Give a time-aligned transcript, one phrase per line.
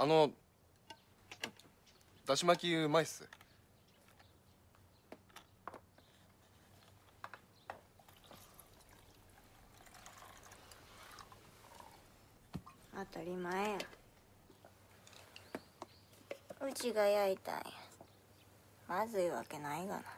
[0.00, 0.30] あの
[2.24, 3.28] だし巻きうまいっす。
[12.94, 13.78] 当たり前や。
[16.60, 17.64] うちが焼いたんや。
[18.86, 20.17] まずいわけないがな。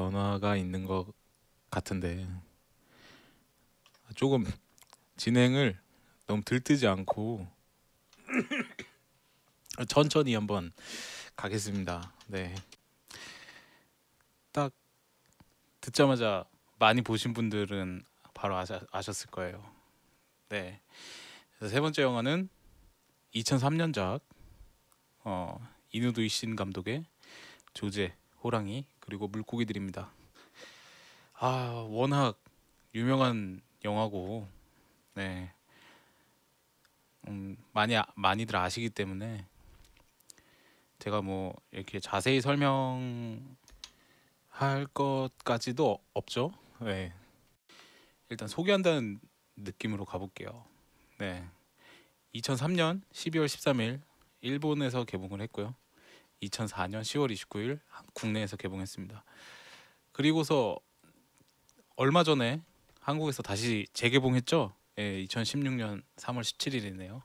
[0.00, 1.12] 변화가 있는 것
[1.70, 2.26] 같은데
[4.14, 4.50] 조금
[5.18, 5.78] 진행을
[6.26, 7.46] 너무 들뜨지 않고
[9.88, 10.72] 천천히 한번
[11.36, 12.14] 가겠습니다.
[12.28, 12.54] 네.
[14.52, 14.72] 딱
[15.82, 16.46] 듣자마자
[16.78, 19.70] 많이 보신 분들은 바로 아셔, 아셨을 거예요.
[20.48, 20.80] 네.
[21.68, 22.48] 세 번째 영화는
[23.34, 24.22] 2003년작
[25.24, 27.04] 어, 이누도 이신 감독의
[27.74, 30.08] 조제, 호랑이 그리고 물고기들입니다.
[31.32, 32.40] 아 워낙
[32.94, 34.46] 유명한 영화고
[35.14, 35.52] 네.
[37.26, 39.44] 음, 많이 아- 많이들 아시기 때문에
[41.00, 43.56] 제가 뭐 이렇게 자세히 설명
[44.48, 46.52] 할 것까지도 없죠.
[46.80, 47.12] 네.
[48.28, 49.18] 일단 소개한다는
[49.56, 50.64] 느낌으로 가볼게요.
[51.18, 51.44] 네.
[52.36, 54.00] 2003년 12월 13일
[54.40, 55.74] 일본에서 개봉을 했고요.
[56.42, 57.80] 2004년 10월 29일
[58.14, 59.24] 국내에서 개봉했습니다.
[60.12, 60.78] 그리고서
[61.96, 62.62] 얼마 전에
[63.00, 64.74] 한국에서 다시 재개봉했죠.
[64.98, 67.22] 예, 2016년 3월 17일이네요.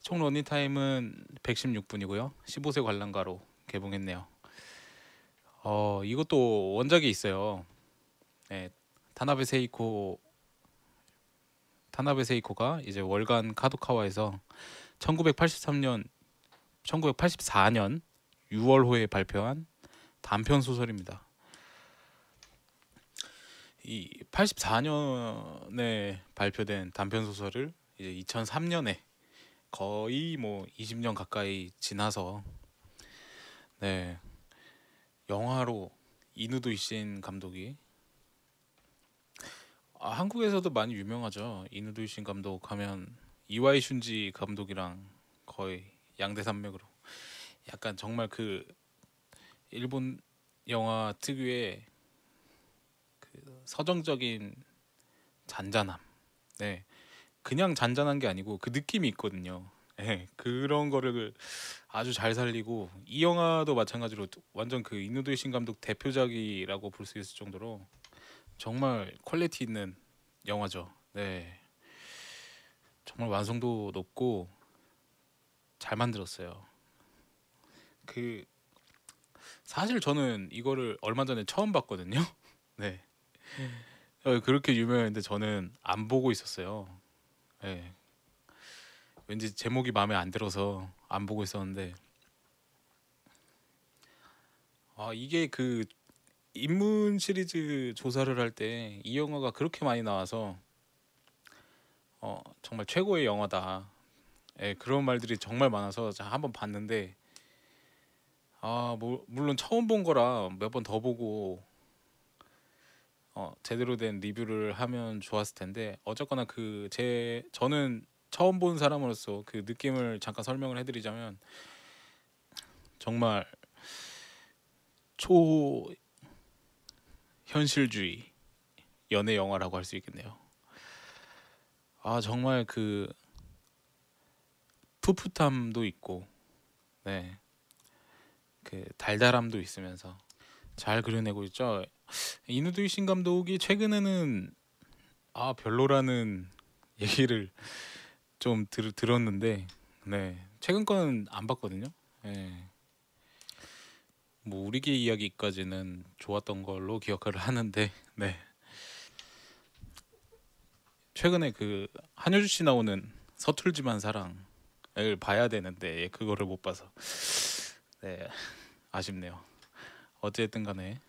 [0.00, 2.32] 총 러닝 타임은 116분이고요.
[2.46, 4.26] 15세 관람가로 개봉했네요.
[5.64, 7.66] 어 이것도 원작이 있어요.
[8.48, 8.70] 네,
[9.14, 10.18] 타나베 세이코
[11.90, 14.40] 타나베 세이코가 이제 월간 카도카와에서
[15.00, 16.04] 1983년
[16.88, 18.00] 1984년
[18.50, 19.66] 6월호에 발표한
[20.20, 21.26] 단편 소설입니다.
[23.84, 28.98] 이 84년에 발표된 단편 소설을 이제 2003년에
[29.70, 32.42] 거의 뭐 20년 가까이 지나서
[33.80, 34.18] 네
[35.28, 35.90] 영화로
[36.34, 37.76] 이누도 이신 감독이
[40.00, 41.66] 아, 한국에서도 많이 유명하죠.
[41.70, 43.16] 이누도 이신 감독 하면
[43.48, 45.04] 이와이 슌지 감독이랑
[45.44, 46.80] 거의 양대 산맥으로
[47.72, 48.66] 약간 정말 그
[49.70, 50.20] 일본
[50.68, 51.84] 영화 특유의
[53.20, 54.54] 그 서정적인
[55.46, 55.98] 잔잔함.
[56.58, 56.84] 네.
[57.42, 59.70] 그냥 잔잔한 게 아니고 그 느낌이 있거든요.
[59.96, 61.34] 네, 그런 거를
[61.88, 67.36] 아주 잘 살리고 이 영화도 마찬가지로 완전 그 이누도 이신 감독 대표작이라고 볼 수 있을
[67.36, 67.86] 정도로
[68.58, 69.96] 정말 퀄리티 있는
[70.46, 70.92] 영화죠.
[71.12, 71.58] 네.
[73.04, 74.48] 정말 완성도 높고
[75.78, 76.64] 잘 만들었어요.
[78.06, 78.44] 그
[79.64, 82.20] 사실 저는 이거를 얼마 전에 처음 봤거든요.
[82.76, 83.02] 네.
[84.24, 86.88] 어, 그렇게 유명했는데 저는 안 보고 있었어요.
[87.62, 87.92] 네.
[89.26, 91.94] 왠지 제목이 마음에 안 들어서 안 보고 있었는데
[94.96, 95.84] 아 이게 그
[96.54, 100.56] 인문 시리즈 조사를 할 때 이 영화가 그렇게 많이 나와서
[102.20, 103.88] 어 정말 최고의 영화다.
[104.60, 107.14] 예, 그런 말들이 정말 많아서 자 한번 봤는데
[108.60, 111.62] 아 뭐, 물론 처음 본 거라 몇 번 더 보고
[113.34, 119.62] 어 제대로 된 리뷰를 하면 좋았을 텐데 어쨌거나 그 제 저는 처음 본 사람으로서 그
[119.66, 121.38] 느낌을 잠깐 설명을 해드리자면
[122.98, 123.46] 정말
[125.16, 125.86] 초
[127.46, 128.24] 현실주의
[129.10, 130.38] 연애 영화라고 할 수 있겠네요.
[132.02, 133.12] 아 정말 그
[135.14, 136.26] 풋풋함도 있고,
[137.04, 137.38] 네,
[138.62, 140.18] 그 달달함도 있으면서
[140.76, 141.84] 잘 그려내고 있죠.
[142.46, 144.54] 이누두이 신 감독이 최근에는
[145.32, 146.48] 아 별로라는
[147.00, 147.50] 얘기를
[148.38, 149.66] 좀 들, 들었는데,
[150.04, 151.86] 네, 최근 거는 안 봤거든요.
[152.24, 152.68] 네.
[154.42, 158.36] 뭐 우리의 이야기까지는 좋았던 걸로 기억을 하는데 네
[161.12, 164.47] 최근에 그 한효주 씨 나오는 서툴지만 사랑
[164.98, 166.90] 을 봐야 되는데 그거를 못 봐서.
[168.02, 168.26] 네
[168.90, 169.38] 아쉽네요.
[170.20, 171.00] 어쨌든 간에.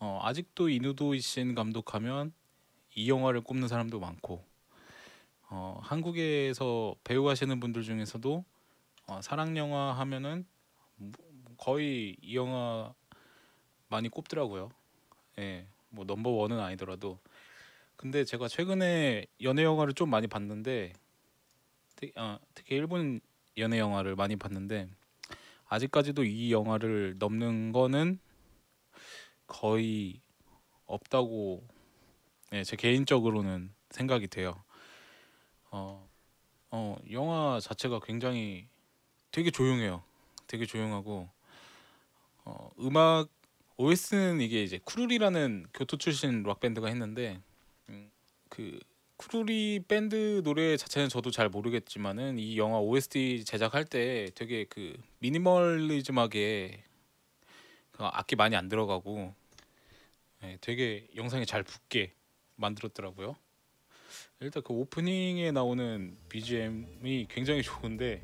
[0.00, 2.32] 어, 아직도 이누도 이신 감독하면
[2.96, 4.44] 이 영화를 꼽는 사람도 많고
[5.50, 8.44] 어, 한국에서 배우 하시는 분들 중에서도
[9.06, 10.44] 어, 사랑 영화 하면은
[10.96, 11.12] 뭐-
[11.56, 12.92] 거의 이 영화
[13.88, 14.70] 많이 꼽더라고요.
[15.38, 17.18] 예, 뭐 넘버 원은 아니더라도.
[17.96, 20.92] 근데 제가 최근에 연애 영화를 좀 많이 봤는데
[21.98, 23.20] 특, 어, 특히 일본
[23.56, 24.88] 연애 영화를 많이 봤는데
[25.66, 28.20] 아직까지도 이 영화를 넘는 거는
[29.48, 30.20] 거의
[30.86, 31.66] 없다고
[32.52, 34.62] 네, 제 개인적으로는 생각이 돼요.
[35.70, 36.08] 어,
[36.70, 38.68] 어, 영화 자체가 굉장히
[39.32, 40.02] 되게 조용해요.
[40.46, 41.28] 되게 조용하고
[42.44, 43.28] 어, 음악
[43.76, 47.42] OS는 이게 이제 쿠루리라는 교토 출신 락 밴드가 했는데
[47.88, 48.10] 음,
[48.48, 48.78] 그
[49.18, 56.84] 쿠루리 밴드 노래 자체는 저도 잘 모르겠지만은 이 영화 OST 제작할 때 되게 그 미니멀리즘하게
[57.90, 59.34] 그 악기 많이 안 들어가고
[60.40, 62.12] 네, 되게 영상에 잘 붙게
[62.54, 63.34] 만들었더라고요.
[64.38, 68.22] 일단 그 오프닝에 나오는 BGM이 굉장히 좋은데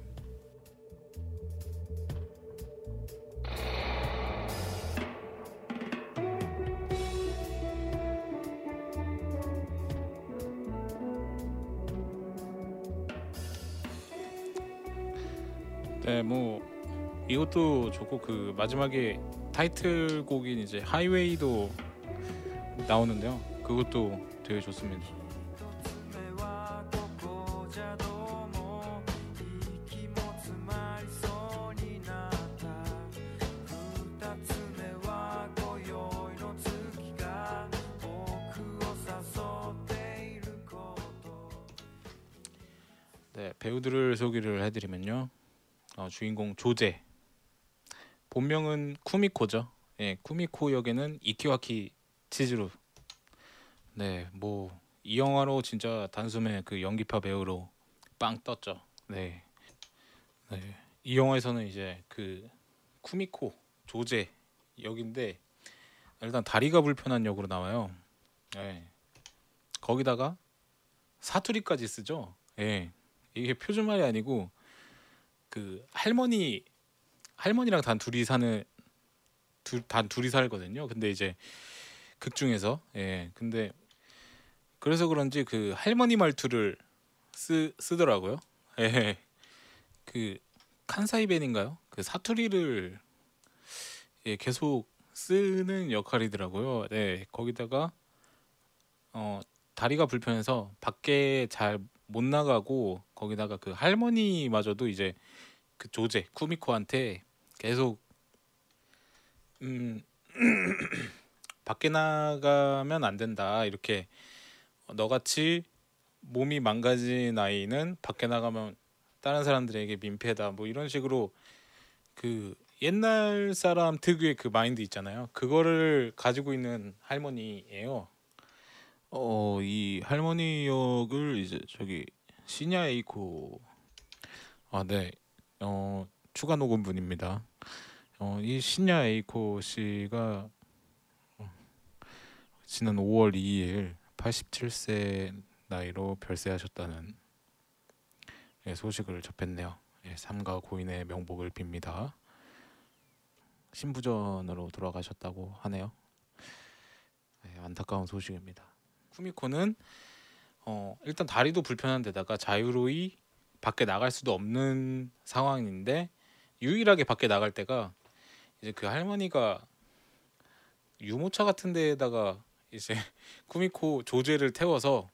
[16.05, 16.61] 네, 뭐
[17.29, 19.19] 이것도 좋고 그 마지막에
[19.53, 21.71] 타이틀곡인 이제 하이웨이도
[22.87, 23.41] 나오는데요.
[23.63, 25.24] 그것도 되게 좋습니다.
[46.65, 46.99] 조제.
[48.31, 49.71] 본명은 쿠미코죠.
[50.01, 51.93] 예, 쿠미코 역에는 이키와키
[52.31, 52.71] 치즈루.
[53.93, 57.69] 네, 뭐 이 영화로 진짜 단숨에 그 연기파 배우로
[58.19, 58.81] 빵 떴죠.
[59.07, 59.45] 네,
[60.51, 60.77] 네.
[61.03, 62.49] 이 영화에서는 이제 그
[63.03, 63.55] 쿠미코
[63.87, 64.31] 조제
[64.83, 65.39] 역인데
[66.23, 67.91] 일단 다리가 불편한 역으로 나와요.
[68.55, 68.89] 네.
[69.83, 70.39] 거기다가
[71.21, 72.35] 사투리까지 쓰죠.
[72.59, 72.91] 예.
[73.35, 74.51] 이게 표준말이 아니고
[75.55, 76.65] 그 할머니
[77.37, 78.65] 할머니랑 단 둘이 사는
[79.63, 80.89] 둘, 단 둘이 살거든요.
[80.89, 81.37] 근데 이제
[82.19, 83.31] 극 중에서 예.
[83.35, 83.71] 근데
[84.81, 86.77] 그래서 그런지 그 할머니 말투를
[87.35, 88.39] 쓰 쓰더라고요.
[88.81, 89.17] 예.
[90.05, 90.39] 그
[90.89, 91.79] 칸사이벤인가요?
[91.89, 92.99] 그 사투리를
[94.27, 96.89] 예, 계속 쓰는 역할이더라고요.
[96.89, 97.27] 네.
[97.31, 97.93] 거기다가
[99.13, 99.41] 어
[99.77, 101.79] 다리가 불편해서 밖에 잘
[102.15, 105.15] 못 나가고 거기다가 그 할머니마저도 이제
[105.77, 107.25] 그 조제 쿠미코한테
[107.59, 108.01] 계속
[109.63, 110.01] 음
[111.65, 114.07] 밖에 나가면 안 된다 이렇게
[114.93, 115.65] 너같이
[116.21, 118.77] 몸이 망가진 아이는 밖에 나가면
[119.21, 121.33] 다른 사람들에게 민폐다 뭐 이런 식으로
[122.15, 125.31] 그 옛날 사람 특유의 그 마인드 있잖아요.
[125.33, 128.07] 그거를 가지고 있는 할머니예요
[129.17, 132.05] 어, 이 할머니 역을 이제 저기
[132.47, 133.61] 시냐 에이코
[134.73, 135.13] 아, 네.
[135.61, 137.41] 어, 추가 녹음 분입니다.
[138.19, 140.51] 어, 이 시냐 에이코 씨가
[141.39, 141.51] 어,
[142.67, 147.15] 지난 5월 2일 87세 나이로 별세하셨다는
[148.67, 149.79] 예, 소식을 접했네요.
[150.07, 152.13] 예, 삼가 고인의 명복을 빕니다.
[153.75, 155.93] 신부전으로 돌아가셨다고 하네요.
[157.47, 158.74] 예, 안타까운 소식입니다.
[159.15, 159.75] 쿠미코는
[160.67, 163.17] 어, 일단 다리도 불편한 데다가 자유로이
[163.61, 166.09] 밖에 나갈 수도 없는 상황인데
[166.63, 167.93] 유일하게 밖에 나갈 때가
[168.61, 169.67] 이제 그 할머니가
[171.01, 172.95] 유모차 같은 데에다가 이제
[173.47, 175.11] 쿠미코 조제를 태워서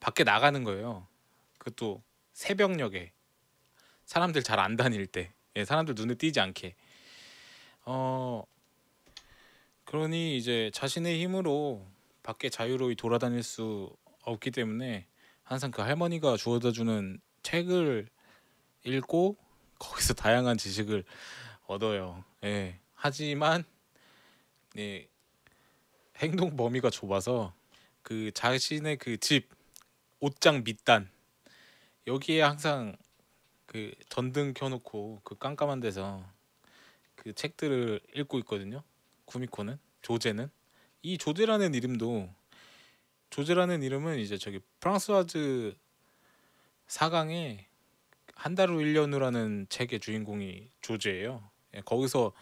[0.00, 1.06] 밖에 나가는 거예요.
[1.58, 3.12] 그것도 새벽녘에
[4.04, 6.74] 사람들 잘 안 다닐 때, 예, 사람들 눈에 띄지 않게.
[7.86, 8.44] 어
[9.84, 11.86] 그러니 이제 자신의 힘으로
[12.26, 15.06] 밖에 자유로이 돌아다닐 수 없기 때문에
[15.44, 18.08] 항상 그 할머니가 주워다 주는 책을
[18.82, 19.36] 읽고
[19.78, 21.04] 거기서 다양한 지식을
[21.68, 22.24] 얻어요.
[22.42, 22.80] 예.
[22.94, 23.64] 하지만
[24.76, 25.08] 예,
[26.16, 27.54] 행동 범위가 좁아서
[28.02, 29.48] 그 자신의 그 집
[30.18, 31.08] 옷장 밑단
[32.08, 32.96] 여기에 항상
[33.66, 36.24] 그 전등 켜놓고 그 깜깜한 데서
[37.14, 38.82] 그 책들을 읽고 있거든요.
[39.26, 40.50] 구미코는 조제는
[41.06, 42.28] 이 조제라는 이름도
[43.30, 45.76] 조제라는 이름은 이제 저기 프랑스와즈
[46.88, 47.64] 사강의
[48.34, 51.48] 한 달후 1년 후라는 책의 주인공이 조제예요.
[51.74, 52.32] 예, 거기서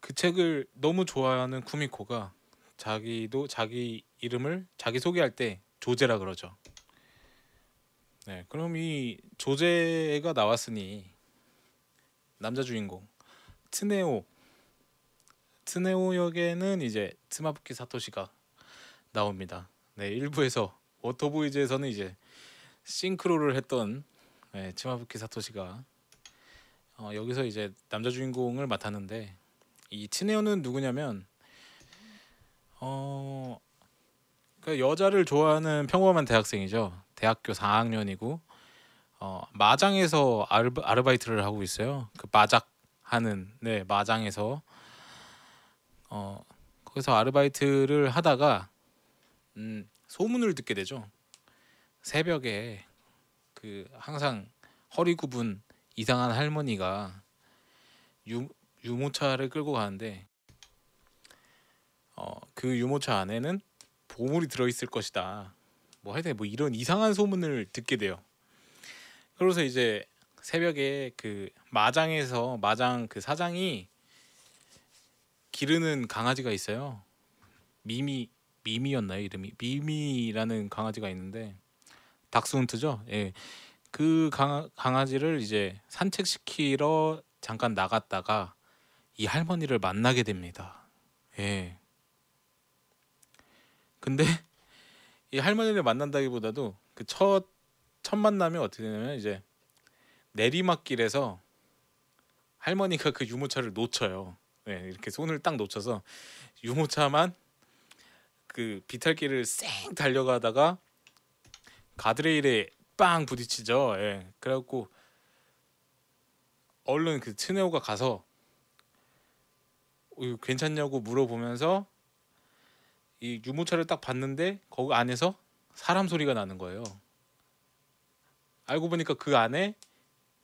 [0.00, 2.34] 그 책을 너무 좋아하는 쿠미코가
[2.76, 6.54] 자기도 자기 이름을 자기 소개할 때 조제라 그러죠.
[8.26, 11.10] 네, 그럼 이 조제가 나왔으니
[12.36, 13.08] 남자 주인공
[13.70, 14.26] 츠네오
[15.68, 18.30] 츠네오 역에는 이제 츠마부키 사토시가
[19.12, 19.68] 나옵니다.
[19.96, 22.16] 네, 일부에서 워터보이즈에서는 이제
[22.84, 24.02] 싱크로를 했던
[24.52, 25.84] 네, 츠마부키 사토시가
[26.96, 29.36] 어, 여기서 이제 남자 주인공을 맡았는데
[29.90, 31.26] 이 츠네오는 누구냐면
[32.78, 33.60] 어그
[34.80, 36.98] 여자를 좋아하는 평범한 대학생이죠.
[37.14, 38.40] 대학교 4학년이고
[39.20, 42.08] 어, 마장에서 아르바, 아르바이트를 하고 있어요.
[42.16, 42.70] 그 마작
[43.02, 44.62] 하는 네 마장에서
[46.10, 46.44] 어
[46.84, 48.70] 거기서 아르바이트를 하다가
[49.56, 51.08] 음, 소문을 듣게 되죠.
[52.02, 52.84] 새벽에
[53.54, 54.48] 그 항상
[54.96, 55.60] 허리 굽은
[55.96, 57.22] 이상한 할머니가
[58.28, 58.48] 유,
[58.84, 60.26] 유모차를 끌고 가는데
[62.16, 63.60] 어, 그 유모차 안에는
[64.08, 65.54] 보물이 들어 있을 것이다.
[66.00, 68.18] 뭐 하여튼 뭐 이런 이상한 소문을 듣게 돼요.
[69.36, 70.04] 그래서 이제
[70.42, 73.88] 새벽에 그 마장에서 마장 그 사장이
[75.58, 77.02] 기르는 강아지가 있어요.
[77.82, 78.30] 미미
[78.62, 81.56] 미미였나요 이름이 미미라는 강아지가 있는데
[82.30, 83.02] 닥스훈트죠.
[83.10, 83.32] 예.
[83.90, 88.54] 그 강, 강아지를 이제 산책시키러 잠깐 나갔다가
[89.16, 90.86] 이 할머니를 만나게 됩니다.
[91.40, 91.76] 예.
[93.98, 94.22] 근데
[95.32, 97.48] 이 할머니를 만난다기보다도 그 첫
[98.04, 99.42] 첫 만남이 어떻게 되냐면 이제
[100.34, 101.42] 내리막길에서
[102.58, 104.36] 할머니가 그 유모차를 놓쳐요.
[104.68, 106.02] 네, 이렇게 손을 딱 놓쳐서
[106.62, 107.34] 유모차만
[108.48, 110.76] 그 비탈길을 쌩 달려가다가
[111.96, 113.94] 가드레일에 빵 부딪히죠.
[113.96, 114.30] 예.
[114.40, 114.88] 그래갖고
[116.84, 118.26] 얼른 그 트네오가 가서
[120.42, 121.86] 괜찮냐고 물어보면서
[123.20, 125.38] 이 유모차를 딱 봤는데 거기 안에서
[125.72, 126.84] 사람 소리가 나는 거예요.
[128.66, 129.76] 알고 보니까 그 안에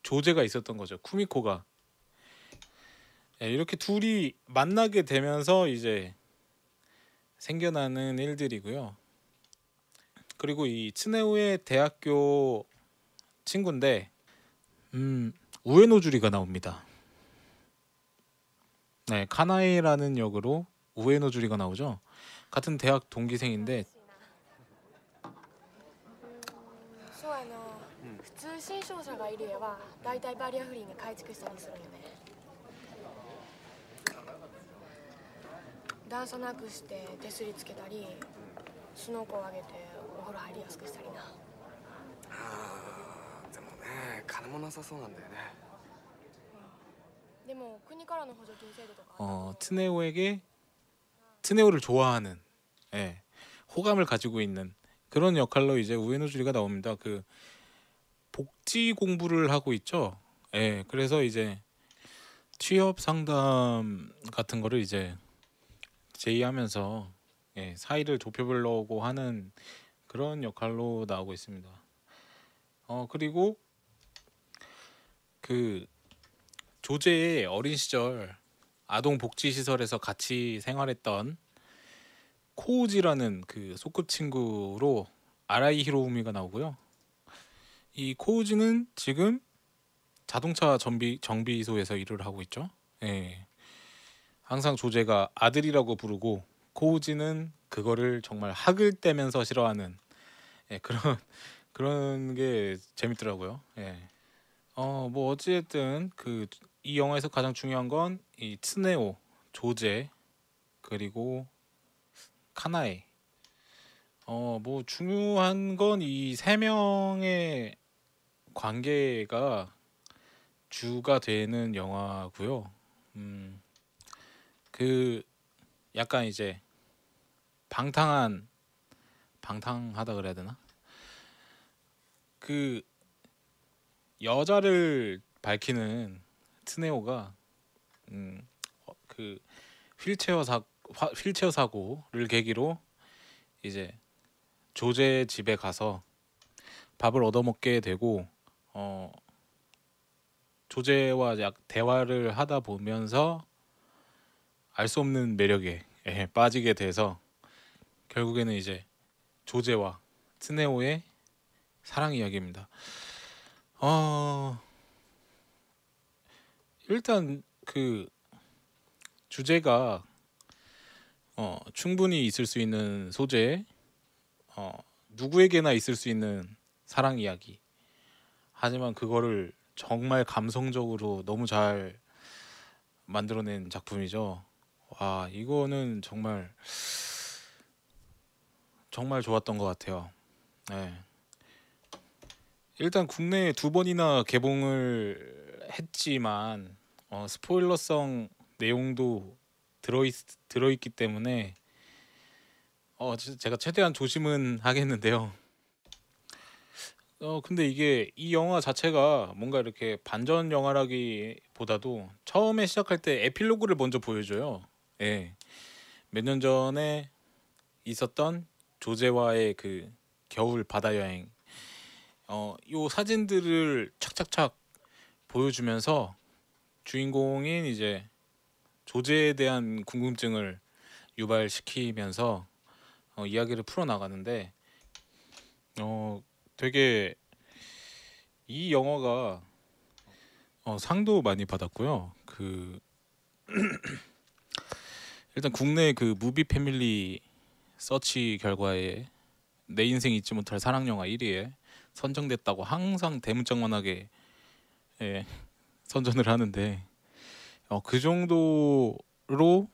[0.03, 0.97] 조제가 있었던 거죠.
[1.03, 1.67] 쿠미코가.
[3.45, 6.15] 예, 이렇게 둘이 만나게 되면서 이제
[7.37, 8.97] 생겨나는 일들이고요.
[10.39, 12.65] 그리고 이 츠네우의 대학교
[13.45, 14.09] 친구인데
[14.95, 16.87] 음, 우에노주리가 나옵니다.
[19.09, 22.01] 네, 카나에라는 역으로 우에노주리가 나오죠.
[22.51, 23.85] 같은 대학 동기생인데
[27.15, 27.31] そ
[36.14, 38.08] 段差なくして手すりつけたり
[38.96, 39.66] スノーコを上げて
[40.18, 41.22] お風呂入りやすくしたりな
[42.32, 45.36] あーでもね金もなさそうなんだよね
[47.48, 50.42] でも国からの補助金制度とか 어, 트네오에게
[51.42, 52.40] 트네오를 좋아하는
[52.94, 53.22] 예,
[53.76, 54.74] 호감을 가지고 있는
[55.10, 56.96] 그런 역할로 이제 우에노주리가 나옵니다.
[56.96, 57.24] 그
[58.32, 60.18] 복지 공부를 하고 있죠.
[60.54, 61.62] 예, 그래서 이제
[62.60, 65.16] 취업 상담 같은 거를 이제
[66.25, 67.13] 제의하면서
[67.59, 69.53] 예, 사이를 좁혀보려고 하는
[70.07, 71.69] 그런 역할로 나오고 있습니다.
[72.87, 73.59] 어 그리고
[75.43, 75.85] 그
[76.81, 78.35] 조제의 어린 시절
[78.87, 81.37] 아동 복지 시설에서 같이 생활했던
[82.55, 85.07] 코우지라는 그 소꿉 친구로
[85.47, 86.75] 아라이 히로우미가 나오고요.
[87.93, 89.41] 이 코우지는 지금
[90.27, 92.71] 자동차 정비 정비소에서 일을 하고 있죠.
[93.03, 93.47] 예.
[94.45, 99.99] 항상 조제가 아들이라고 부르고 코우지는 그거를 정말 학을 떼면서 싫어하는
[100.73, 101.01] 예, 그런
[101.73, 103.61] 그런 게 재밌더라고요.
[103.79, 103.97] 예.
[104.77, 106.47] 어, 뭐 어찌됐든 그
[106.87, 109.17] 이 영화에서 가장 중요한 건 이 트네오,
[109.53, 110.11] 조제
[110.83, 111.47] 그리고
[112.55, 113.05] 카나에.
[114.27, 117.77] 어, 뭐 중요한 건 이 세 명의
[118.55, 119.75] 관계가
[120.71, 122.71] 주가 되는 영화고요.
[123.17, 123.61] 음.
[124.77, 125.23] 그
[125.95, 126.61] 약간 이제
[127.69, 128.49] 방탕한
[129.41, 130.59] 방탕하다 그래야 되나?
[132.41, 132.83] 그
[134.21, 136.21] 여자를 밝히는
[136.65, 137.37] 트네오가
[138.11, 138.45] 음,
[138.87, 139.39] 어, 그
[140.01, 140.61] 휠체어 사
[140.93, 142.77] 화- 휠체어 사고를 계기로
[143.63, 143.97] 이제
[144.75, 146.03] 조제 집에 가서
[146.99, 148.27] 밥을 얻어먹게 되고
[148.73, 149.13] 어
[150.69, 153.47] 조제와 약 대화를 하다 보면서
[154.75, 157.19] 알 수 없는 매력에 예, 빠지게 돼서
[158.09, 158.85] 결국에는 이제
[159.47, 159.99] 조제와
[160.41, 161.03] 트네오의
[161.83, 162.69] 사랑 이야기입니다.
[163.81, 164.61] 어
[166.89, 168.09] 일단 그
[169.29, 170.05] 주제가
[171.37, 173.65] 어, 충분히 있을 수 있는 소재,
[174.55, 174.73] 어,
[175.09, 176.49] 누구에게나 있을 수 있는
[176.85, 177.59] 사랑 이야기.
[178.53, 181.99] 하지만 그거를 정말 감성적으로 너무 잘
[183.07, 184.45] 만들어낸 작품이죠.
[185.01, 186.53] 와, 이거는 정말
[188.91, 190.11] 정말 좋았던 것 같아요.
[190.71, 190.95] 네.
[192.79, 196.77] 일단 국내에 두 번이나 개봉을 했지만
[197.11, 199.37] 어, 스포일러성 내용도
[199.83, 200.15] 들어있
[200.49, 201.55] 들어있기 때문에
[202.97, 205.33] 어 제- 제가 최대한 조심은 하겠는데요.
[207.21, 213.99] 어 근데 이게 이 영화 자체가 뭔가 이렇게 반전 영화라기보다도 처음에 시작할 때 에필로그를 먼저
[213.99, 214.63] 보여줘요.
[215.01, 215.35] 예.
[216.11, 217.11] 몇 년 전에
[217.85, 218.47] 있었던
[218.81, 219.93] 조제와의 그
[220.29, 221.31] 겨울 바다 여행
[222.29, 224.57] 어, 요 사진들을 착착착
[225.29, 226.15] 보여주면서
[226.85, 228.09] 주인공인 이제
[228.87, 230.61] 조제에 대한 궁금증을
[231.19, 232.47] 유발시키면서
[233.17, 234.53] 어, 이야기를 풀어 나가는데
[235.81, 236.23] 어
[236.57, 237.15] 되게
[238.47, 239.43] 이 영화가
[240.65, 242.13] 어, 상도 많이 받았고요.
[242.25, 242.79] 그
[245.37, 247.21] 일단 국내 그 무비 패밀리
[247.77, 249.09] 서치 결과에
[249.67, 251.53] 내 인생 잊지 못할 사랑 영화 1위에
[251.93, 254.09] 선정됐다고 항상 대문짝만하게
[255.03, 255.27] 예,
[255.85, 256.85] 선전을 하는데
[257.69, 259.69] 어, 그 정도로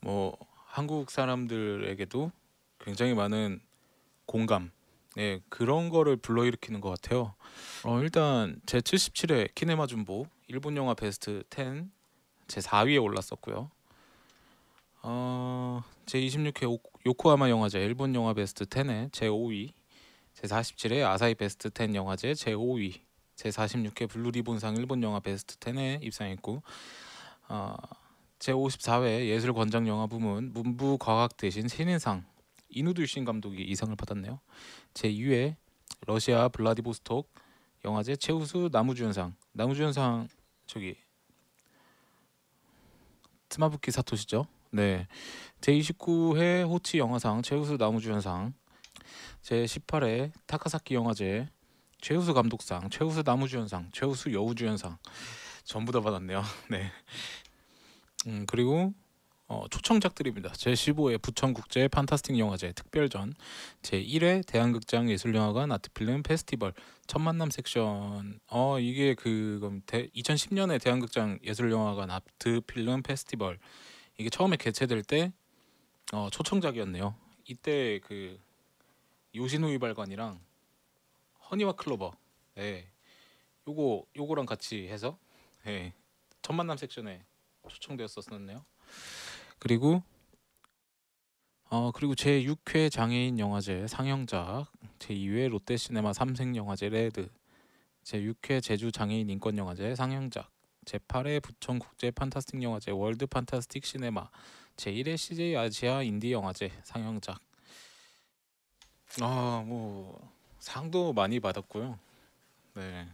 [0.00, 0.36] 뭐
[0.66, 2.30] 한국 사람들에게도
[2.78, 3.60] 굉장히 많은
[4.26, 4.70] 공감
[5.18, 7.34] 예, 그런 거를 불러일으키는 것 같아요.
[7.84, 11.90] 어, 일단 제 77회 키네마 준보 일본 영화 베스트 10
[12.46, 13.72] 제 4위에 올랐었고요.
[15.08, 19.70] 어, 제 26회 요코하마 영화제 일본 영화 베스트 10에 제 5위
[20.34, 23.02] 제 47회 아사히 베스트 10 영화제 제 5위
[23.36, 26.60] 제 46회 블루리본상 일본 영화 베스트 10에 입상했고
[27.48, 27.76] 어,
[28.40, 32.26] 제 54회 예술 권장 영화 부문 문부 과학 대신 신인상
[32.68, 34.40] 이누두신 감독이 이상을 받았네요.
[34.92, 35.54] 제 2회
[36.00, 37.32] 러시아 블라디보스톡
[37.84, 40.26] 영화제 최우수 나무주연상 나무주연상
[40.66, 40.96] 저기
[43.48, 44.48] 트마부키 사토시죠.
[44.76, 45.08] 네.
[45.62, 48.52] 제 29회 호치 영화상 최우수 나무주연상
[49.40, 51.48] 제 18회 타카사키 영화제
[52.02, 54.98] 최우수 감독상, 최우수 나무주연상, 최우수 여우주연상
[55.64, 56.42] 전부 다 받았네요.
[56.68, 56.92] 네.
[58.26, 58.92] 음 그리고
[59.48, 60.52] 어, 초청작들입니다.
[60.52, 63.32] 제 15회 부천국제 판타스틱 영화제 특별전,
[63.80, 66.74] 제 1회 대한극장 예술영화관 아트필름 페스티벌
[67.06, 68.40] 첫 만남 섹션.
[68.50, 73.58] 어 이게 그 그럼 대, 2010년에 대한극장 예술영화관 아트필름 페스티벌
[74.18, 75.32] 이게 처음에 개최될 때
[76.12, 77.14] 어, 초청작이었네요.
[77.46, 78.38] 이때 그
[79.34, 80.40] 요신우 이발관이랑
[81.50, 82.16] 허니와 클로버,
[82.58, 82.88] 예,
[83.68, 85.18] 요거 요거랑 같이 해서
[85.66, 85.92] 예,
[86.42, 87.24] 첫 만남 섹션에
[87.68, 88.64] 초청되었었었네요.
[89.58, 90.02] 그리고
[91.68, 97.28] 어 그리고 제 6회 장애인 영화제 상영작, 제 2회 롯데시네마 삼색 영화제 Red,
[98.02, 100.50] 제 6회 제주 장애인 인권 영화제 상영작,
[100.86, 104.30] 제 8회 부천 국제 판타스틱 영화제 World Fantastic Cinema,
[104.76, 107.38] 제 1회 CJ 아시아 인디 영화제 상영작.
[109.20, 111.98] 아 뭐 상도 많이 받았고요.
[112.74, 113.08] 네.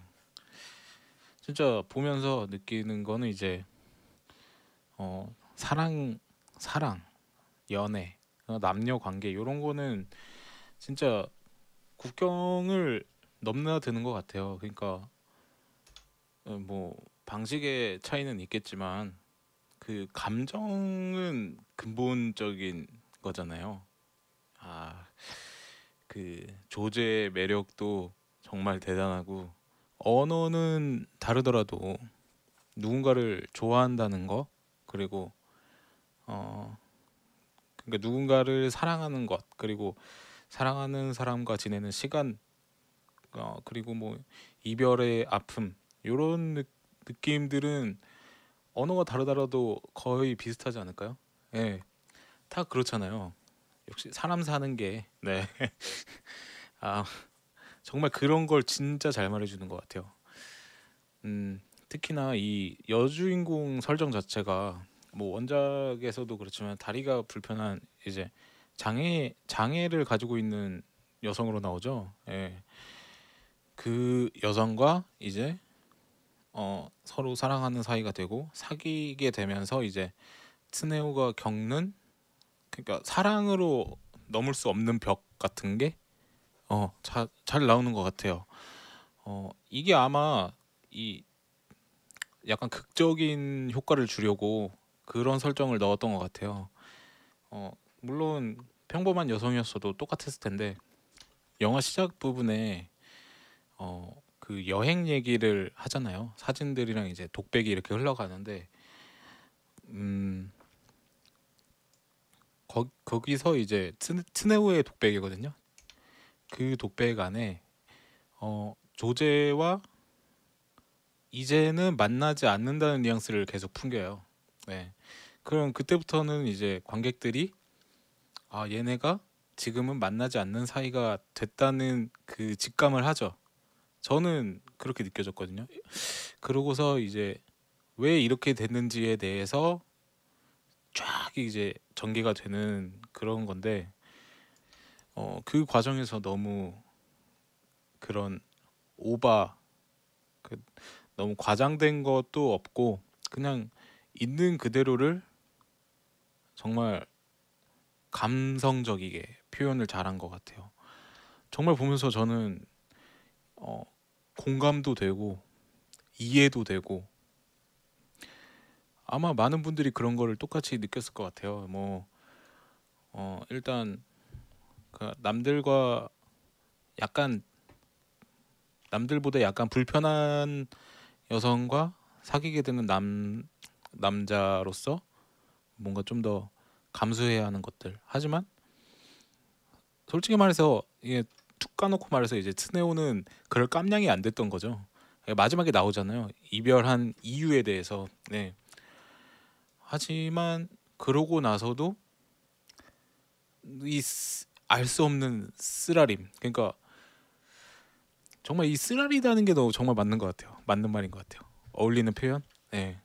[1.40, 3.64] 진짜 보면서 느끼는 거는 이제
[4.96, 6.18] 어 사랑
[6.58, 7.02] 사랑
[7.70, 10.08] 연애 어, 남녀 관계 이런 거는
[10.78, 11.26] 진짜
[11.96, 13.04] 국경을
[13.40, 14.58] 넘나드는 것 같아요.
[14.58, 15.08] 그러니까
[16.44, 16.96] 어, 뭐
[17.32, 19.16] 방식의 차이는 있겠지만
[19.78, 22.86] 그 감정은 근본적인
[23.22, 23.80] 거잖아요.
[24.58, 25.06] 아,
[26.06, 29.50] 그 조제의 매력도 정말 대단하고
[29.96, 31.96] 언어는 다르더라도
[32.76, 34.46] 누군가를 좋아한다는 거
[34.84, 35.32] 그리고
[36.26, 36.76] 어
[37.76, 39.96] 그러니까 누군가를 사랑하는 것 그리고
[40.50, 42.38] 사랑하는 사람과 지내는 시간
[43.32, 44.18] 어 그리고 뭐
[44.64, 46.64] 이별의 아픔 이런 느,
[47.12, 47.98] 느낌들은
[48.74, 51.16] 언어가 다르더라도 거의 비슷하지 않을까요?
[51.54, 51.80] 예,
[52.48, 53.34] 다 그렇잖아요.
[53.90, 55.46] 역시 사람 사는 게 네.
[56.80, 57.04] 아
[57.82, 60.10] 정말 그런 걸 진짜 잘 말해 주는 것 같아요.
[61.24, 68.30] 음 특히나 이 여주인공 설정 자체가 뭐 원작에서도 그렇지만 다리가 불편한 이제
[68.76, 70.82] 장애 장애를 가지고 있는
[71.22, 72.12] 여성으로 나오죠.
[72.28, 72.62] 예.
[73.74, 75.58] 그 여성과 이제
[76.52, 80.12] 어 서로 사랑하는 사이가 되고 사귀게 되면서 이제
[80.70, 81.94] 스네오가 겪는
[82.70, 83.96] 그러니까 사랑으로
[84.28, 85.96] 넘을 수 없는 벽 같은 게
[86.68, 88.46] 어, 자, 잘 나오는 것 같아요.
[89.24, 90.50] 어, 이게 아마
[90.90, 91.22] 이
[92.48, 94.72] 약간 극적인 효과를 주려고
[95.04, 96.70] 그런 설정을 넣었던 것 같아요.
[97.50, 100.76] 어 물론 평범한 여성이었어도 똑같았을 텐데
[101.60, 102.88] 영화 시작 부분에
[103.76, 104.21] 어
[104.52, 106.34] 그 여행 얘기를 하잖아요.
[106.36, 108.68] 사진들이랑 이제 독백이 이렇게 흘러가는데
[109.88, 110.52] 음
[112.68, 115.54] 거, 거기서 이제 츠, 트네우의 독백이거든요.
[116.50, 117.62] 그 독백 안에
[118.40, 119.80] 어 조제와
[121.30, 124.22] 이제는 만나지 않는다는 뉘앙스를 계속 풍겨요.
[124.66, 124.92] 네.
[125.44, 127.52] 그럼 그때부터는 이제 관객들이
[128.50, 129.18] 아 얘네가
[129.56, 133.34] 지금은 만나지 않는 사이가 됐다는 그 직감을 하죠.
[134.02, 135.66] 저는 그렇게 느껴졌거든요.
[136.40, 137.36] 그러고서 이제
[137.96, 139.82] 왜 이렇게 됐는지에 대해서
[140.94, 143.90] 쫙 이제 전개가 되는 그런 건데
[145.14, 146.74] 어 그 과정에서 너무
[147.98, 148.40] 그런
[148.96, 149.56] 오바
[150.42, 150.62] 그
[151.16, 153.70] 너무 과장된 것도 없고 그냥
[154.14, 155.22] 있는 그대로를
[156.54, 157.04] 정말
[158.10, 160.70] 감성적이게 표현을 잘한 것 같아요.
[161.50, 162.64] 정말 보면서 저는
[163.56, 163.82] 어,
[164.36, 165.40] 공감도 되고
[166.18, 167.06] 이해도 되고
[169.04, 171.66] 아마 많은 분들이 그런 거를 똑같이 느꼈을 것 같아요.
[171.68, 172.06] 뭐
[173.12, 174.02] 어, 일단
[174.90, 176.08] 그 남들과
[177.00, 177.42] 약간
[178.90, 180.66] 남들보다 약간 불편한
[181.30, 183.48] 여성과 사귀게 되는 남
[183.92, 185.00] 남자로서
[185.76, 186.50] 뭔가 좀 더
[186.92, 187.98] 감수해야 하는 것들.
[188.04, 188.46] 하지만
[190.06, 191.24] 솔직히 말해서 이게
[191.62, 194.84] 툭 까놓고 말해서 이제 트네오는 그럴 깜냥이 안 됐던 거죠.
[195.36, 196.26] 마지막에 나오잖아요.
[196.50, 198.08] 이별한 이유에 대해서.
[198.30, 198.56] 네.
[199.78, 201.94] 하지만 그러고 나서도
[203.84, 204.02] 이
[204.72, 206.28] 알 수 없는 쓰라림.
[206.38, 206.72] 그러니까
[208.42, 210.56] 정말 이 쓰라리다는 게 너무 정말 맞는 것 같아요.
[210.64, 211.46] 맞는 말인 것 같아요.
[211.72, 212.42] 어울리는 표현.
[212.70, 212.98] 네.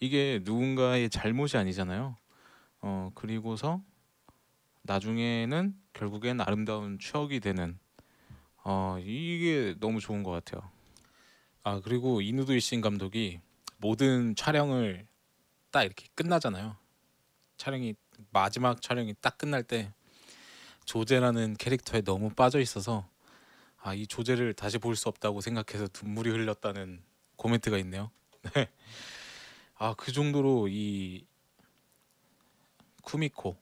[0.00, 2.16] 이게 누군가의 잘못이 아니잖아요.
[2.82, 3.82] 어 그리고서
[4.82, 7.78] 나중에는 결국엔 아름다운 추억이 되는
[8.64, 10.68] 어 이게 너무 좋은 것 같아요.
[11.62, 13.40] 아 그리고 이누도 이신 감독이
[13.78, 15.06] 모든 촬영을
[15.70, 16.76] 딱 이렇게 끝나잖아요.
[17.56, 17.94] 촬영이
[18.30, 19.92] 마지막 촬영이 딱 끝날 때
[20.84, 23.08] 조제라는 캐릭터에 너무 빠져 있어서
[23.84, 27.02] 아 이 조제를 다시 볼 수 없다고 생각해서 눈물이 흘렸다는
[27.36, 28.10] 코멘트가 있네요.
[28.54, 28.68] 네.
[29.74, 31.26] 아그 정도로 이
[33.02, 33.56] 쿠미코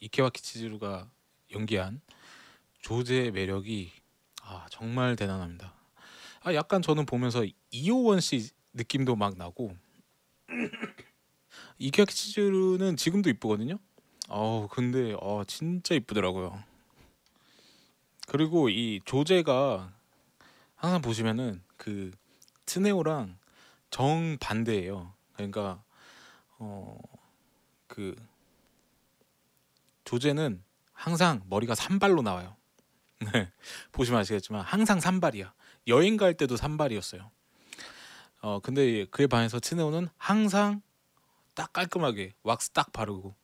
[0.00, 1.10] 이케와 키 치즈루가
[1.52, 2.00] 연기한
[2.80, 3.92] 조제의 매력이
[4.42, 5.74] 아 정말 대단합니다.
[6.42, 9.76] 아 약간 저는 보면서 이호원 씨 느낌도 막 나고
[11.78, 13.78] 이케와 키치즈루는 지금도 이쁘거든요.
[14.28, 16.62] 어 근데 어 진짜 이쁘더라고요.
[18.26, 19.92] 그리고 이 조제가
[20.76, 22.10] 항상 보시면은 그
[22.66, 23.38] 트네오랑
[23.90, 25.14] 정 반대예요.
[25.34, 25.82] 그러니까
[26.58, 26.98] 어
[27.88, 28.14] 그
[30.04, 30.62] 조제는
[30.98, 32.56] 항상 머리가 산발로 나와요.
[33.32, 33.50] 네.
[33.92, 35.52] 보시면 아시겠지만 항상 산발이야.
[35.86, 37.30] 여행 갈 때도 산발이었어요.
[38.40, 40.82] 어 근데 그에 반해서 트네오는 항상
[41.54, 43.34] 딱 깔끔하게 왁스 딱 바르고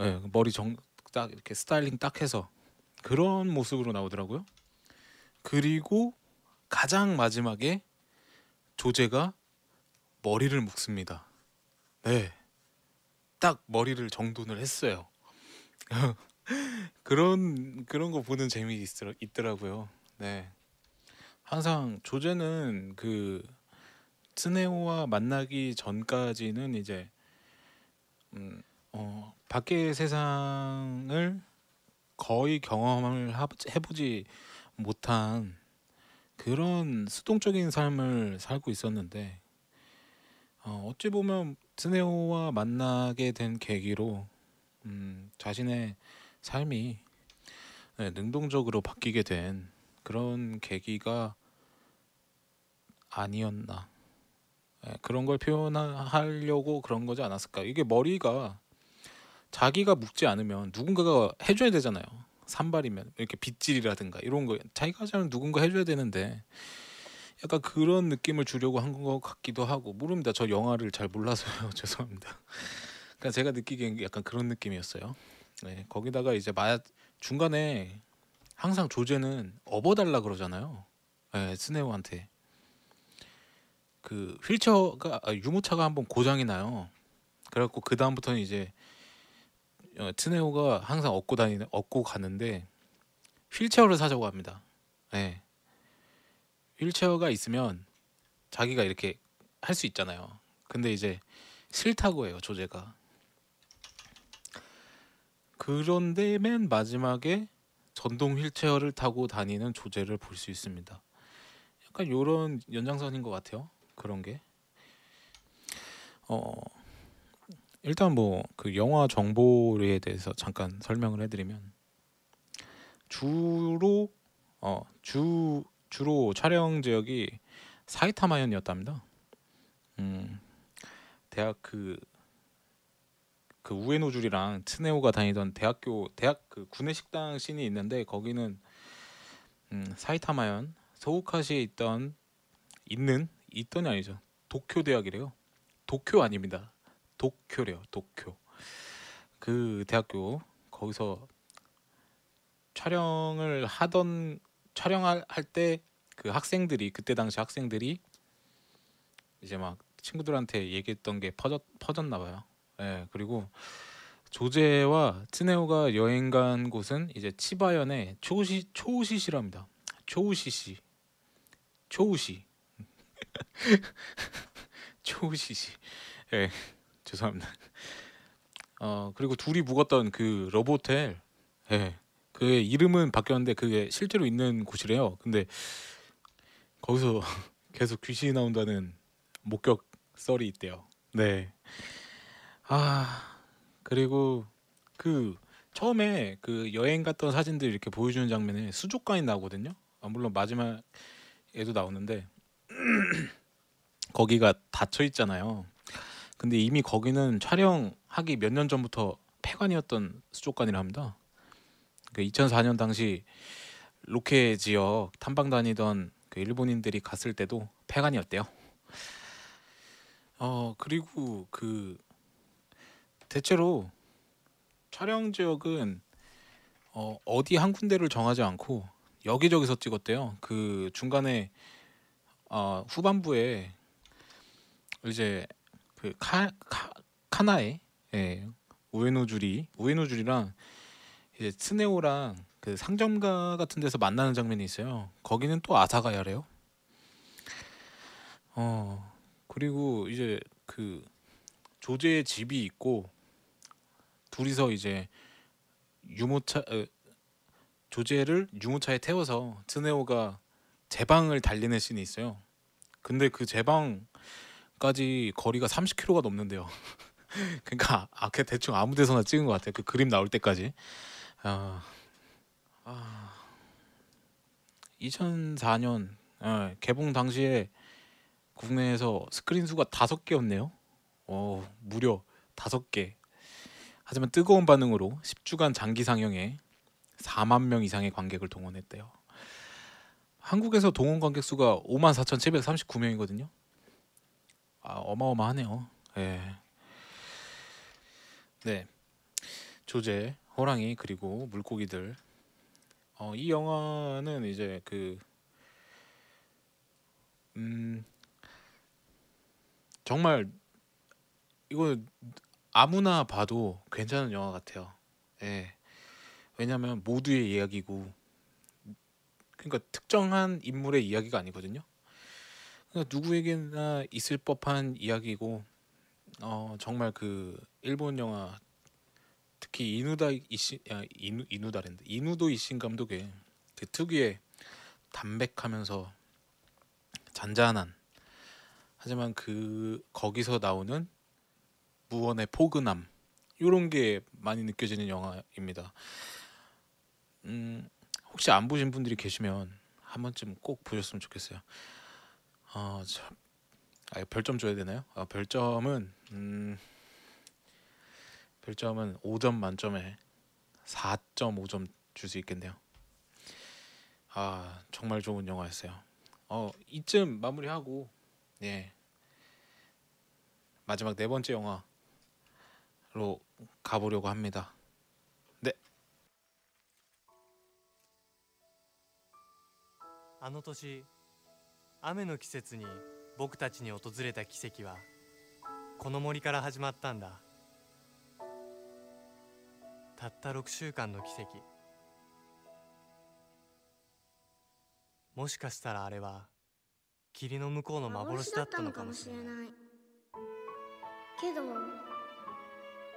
[0.00, 0.76] 예, 머리 정
[1.12, 2.50] 딱 이렇게 스타일링 딱 해서
[3.02, 4.44] 그런 모습으로 나오더라고요.
[5.42, 6.14] 그리고
[6.68, 7.82] 가장 마지막에
[8.76, 9.32] 조제가
[10.22, 11.26] 머리를 묶습니다.
[12.02, 12.32] 네.
[13.38, 15.08] 딱 머리를 정돈을 했어요.
[17.02, 19.88] 그런 그런 거 보는 재미 있더라, 있더라고요.
[20.18, 20.48] 네.
[21.42, 23.42] 항상 조제는 그
[24.36, 27.08] 스네오와 만나기 전까지는 이제
[28.34, 31.42] 음, 어, 밖의 세상을
[32.16, 34.24] 거의 경험을 하- 해보지
[34.76, 35.56] 못한
[36.36, 39.40] 그런 수동적인 삶을 살고 있었는데
[40.64, 44.26] 어, 어찌 보면 스네오와 만나게 된 계기로
[44.86, 45.96] 음, 자신의
[46.42, 46.98] 삶이
[47.98, 49.68] 네, 능동적으로 바뀌게 된
[50.02, 51.34] 그런 계기가
[53.10, 53.88] 아니었나.
[54.84, 57.62] 네, 그런 걸 표현하려고 그런 거지 않았을까.
[57.62, 58.58] 이게 머리가
[59.50, 62.04] 자기가 묶지 않으면 누군가가 해줘야 되잖아요.
[62.46, 64.58] 산발이면 이렇게 빗질이라든가 이런 거.
[64.74, 66.42] 자기가 하자면 누군가 해줘야 되는데
[67.44, 69.92] 약간 그런 느낌을 주려고 한 것 같기도 하고.
[69.92, 70.32] 모릅니다.
[70.32, 71.70] 저 영화를 잘 몰라서요.
[71.74, 72.40] 죄송합니다.
[73.18, 75.14] 그러니까 제가 느끼기엔 약간 그런 느낌이었어요
[75.62, 76.78] 네, 거기다가 이제 마
[77.20, 78.00] 중간에
[78.54, 80.84] 항상 조제는 업어달라 그러잖아요
[81.32, 82.28] 네, 스네오한테
[84.00, 86.88] 그 휠체어가 아, 유모차가 한번 고장이 나요
[87.50, 88.72] 그래갖고 그 다음부터는 이제
[89.98, 92.66] 어, 트네오가 항상 업고 다니는 업고 가는데
[93.52, 94.62] 휠체어를 사자고 합니다.
[95.12, 95.42] 네.
[96.78, 97.84] 휠체어가 있으면
[98.50, 99.14] 자기가 이렇게
[99.60, 100.38] 할 수 있잖아요.
[100.68, 101.18] 근데 이제
[101.72, 102.94] 싫다고 해요 조제가.
[105.58, 107.48] 그런데 맨 마지막에
[107.94, 111.02] 전동 휠체어를 타고 다니는 조제를 볼 수 있습니다.
[111.88, 113.70] 약간 요런 연장선인 것 같아요.
[113.94, 114.40] 그런 게.
[116.28, 116.52] 어
[117.82, 121.72] 일단 뭐 그 영화 정보에 대해서 잠깐 설명을 해드리면
[123.08, 124.12] 주로
[124.60, 127.30] 어 주 주로 촬영 지역이
[127.86, 129.02] 사이타마현이었답니다.
[130.00, 130.38] 음
[131.30, 131.98] 대학 그
[133.68, 138.58] 그 우에노줄이랑 트네오가 다니던 대학교 대학 그 구내 식당 씬이 있는데 거기는
[139.72, 142.14] 음, 사이타마현 소우카시에 있던
[142.88, 144.18] 있는 있던이 아니죠.
[144.48, 145.34] 도쿄 대학이래요.
[145.86, 146.72] 도쿄 아닙니다.
[147.18, 147.82] 도쿄래요.
[147.90, 148.34] 도쿄.
[149.38, 150.40] 그 대학교.
[150.70, 151.28] 거기서
[152.72, 154.40] 촬영을 하던
[154.72, 155.82] 촬영할 때
[156.18, 158.00] 그 학생들이 그때 당시 학생들이
[159.40, 162.42] 이제 막 친구들한테 얘기했던 게 퍼졌 퍼졌나 봐요.
[162.80, 163.48] 예 그리고
[164.30, 169.66] 조제와 트네오가 여행 간 곳은 이제 치바현의 초시 초우시시랍니다.
[170.06, 170.76] 초우시시
[171.88, 172.44] 초우시
[175.02, 175.72] 초우시시
[176.34, 176.50] 예
[177.04, 177.48] 죄송합니다.
[178.80, 181.20] 어 그리고 둘이 묵었던 그 러브호텔
[181.72, 181.96] 예
[182.32, 185.16] 그의 이름은 바뀌었는데 그게 실제로 있는 곳이래요.
[185.16, 185.46] 근데
[186.80, 187.20] 거기서
[187.72, 188.94] 계속 귀신이 나온다는
[189.42, 190.86] 목격 썰이 있대요.
[191.14, 191.52] 네.
[192.68, 193.22] 아
[193.82, 194.44] 그리고
[194.96, 195.36] 그
[195.74, 199.74] 처음에 그 여행 갔던 사진들 이렇게 보여주는 장면에 수족관이 나오거든요.
[200.00, 200.82] 아, 물론 마지막
[201.54, 202.26] 에도 나오는데
[204.12, 205.66] 거기가 닫혀 있잖아요.
[206.38, 211.16] 근데 이미 거기는 촬영하기 몇 년 전부터 폐관이었던 수족관이라 합니다.
[212.12, 213.24] 그 2004년 당시
[214.02, 218.44] 로케 지역 탐방 다니던 그 일본인들이 갔을 때도 폐관이었대요.
[220.38, 221.98] 어 그리고 그
[223.28, 223.90] 대체로
[224.90, 226.00] 촬영 지역은
[226.92, 228.88] 어, 어디 한 군데를 정하지 않고
[229.26, 230.38] 여기저기서 찍었대요.
[230.40, 231.50] 그 중간에
[232.50, 233.72] 어, 후반부에
[235.06, 235.46] 이제
[235.94, 236.90] 그 카, 카
[237.30, 237.80] 카나에
[238.14, 238.48] 예,
[238.90, 240.52] 우에노주리 우에노주리랑
[241.36, 245.10] 이제 스네오랑 그 상점가 같은 데서 만나는 장면이 있어요.
[245.22, 246.44] 거기는 또 아사가야래요.
[248.54, 249.12] 어
[249.46, 251.04] 그리고 이제 그
[251.80, 253.08] 조제의 집이 있고
[254.30, 255.08] 둘이서 이제
[256.08, 256.84] 유모차 어,
[257.90, 260.38] 조제를 유모차에 태워서 트네오가
[260.88, 262.42] 제 방을 달리는 씬이 있어요.
[263.02, 266.66] 근데 그 제 방까지 거리가 30km가 넘는데요.
[267.64, 269.72] 그러니까 아, 그냥 대충 아무 데서나 찍은 것 같아요.
[269.72, 270.72] 그 그림 나올 때까지.
[271.42, 271.82] 아,
[272.84, 273.34] 아
[275.00, 276.10] 2004년
[276.44, 277.70] 예, 개봉 당시에
[278.54, 280.72] 국내에서 스크린 수가 다섯 개였네요.
[281.26, 282.22] 어, 무려
[282.54, 283.14] 다섯 개.
[284.10, 286.58] 하지만 뜨거운 반응으로 10주간 장기 상영에
[287.18, 289.10] 4만 명 이상의 관객을 동원했대요.
[290.38, 293.50] 한국에서 동원 관객 수가 5만 4,739명이거든요.
[294.80, 295.90] 아, 어마어마하네요.
[296.16, 296.40] 예.
[298.64, 298.86] 네.
[299.84, 302.16] 조제, 호랑이 그리고 물고기들.
[303.16, 305.18] 어, 이 영화는 이제 그
[307.56, 308.06] 음,
[310.02, 310.50] 정말
[311.68, 311.98] 이거
[312.72, 314.92] 아무나 봐도 괜찮은 영화 같아요.
[315.42, 315.72] 예.
[316.56, 318.12] 왜냐하면 모두의 이야기고,
[319.56, 321.82] 그러니까 특정한 인물의 이야기가 아니거든요.
[322.90, 325.64] 그러니까 누구에게나 있을 법한 이야기고,
[326.40, 328.58] 어 정말 그 일본 영화
[329.58, 333.28] 특히 이누다 이시 야 이누 이누다랜드 이누도 이신 감독의
[333.74, 334.38] 그 특유의
[335.12, 336.12] 담백하면서
[337.32, 337.94] 잔잔한
[338.98, 341.08] 하지만 그 거기서 나오는
[342.08, 343.06] 무언의 포근함
[343.58, 345.92] 이런 게 많이 느껴지는 영화입니다.
[347.44, 347.88] 음,
[348.30, 351.60] 혹시 안 보신 분들이 계시면 한 번쯤 꼭 보셨으면 좋겠어요.
[352.74, 353.22] 어, 저,
[354.12, 355.04] 아, 별점 줘야 되나요?
[355.14, 356.78] 아, 별점은 음,
[358.62, 360.16] 별점은 5점 만점에
[360.84, 362.74] 4.5점 줄 수 있겠네요.
[364.34, 365.94] 아 정말 좋은 영화였어요.
[366.48, 368.08] 어 이쯤 마무리하고
[368.62, 368.92] 예
[370.84, 371.82] 마지막 네 번째 영화
[373.17, 373.39] 로
[373.83, 374.73] 가보려고 합니다.
[375.61, 375.73] 네
[380.41, 381.03] あの年
[382.01, 382.85] 雨の季節に
[383.37, 384.97] 僕たちに訪れた奇跡は
[385.99, 387.39] この森から始まったんだ
[390.17, 391.47] たった6週間の奇跡
[395.35, 396.47] もしかしたらあれは
[397.31, 399.69] 霧の向こうの幻だったのかもしれないい
[401.39, 401.61] けど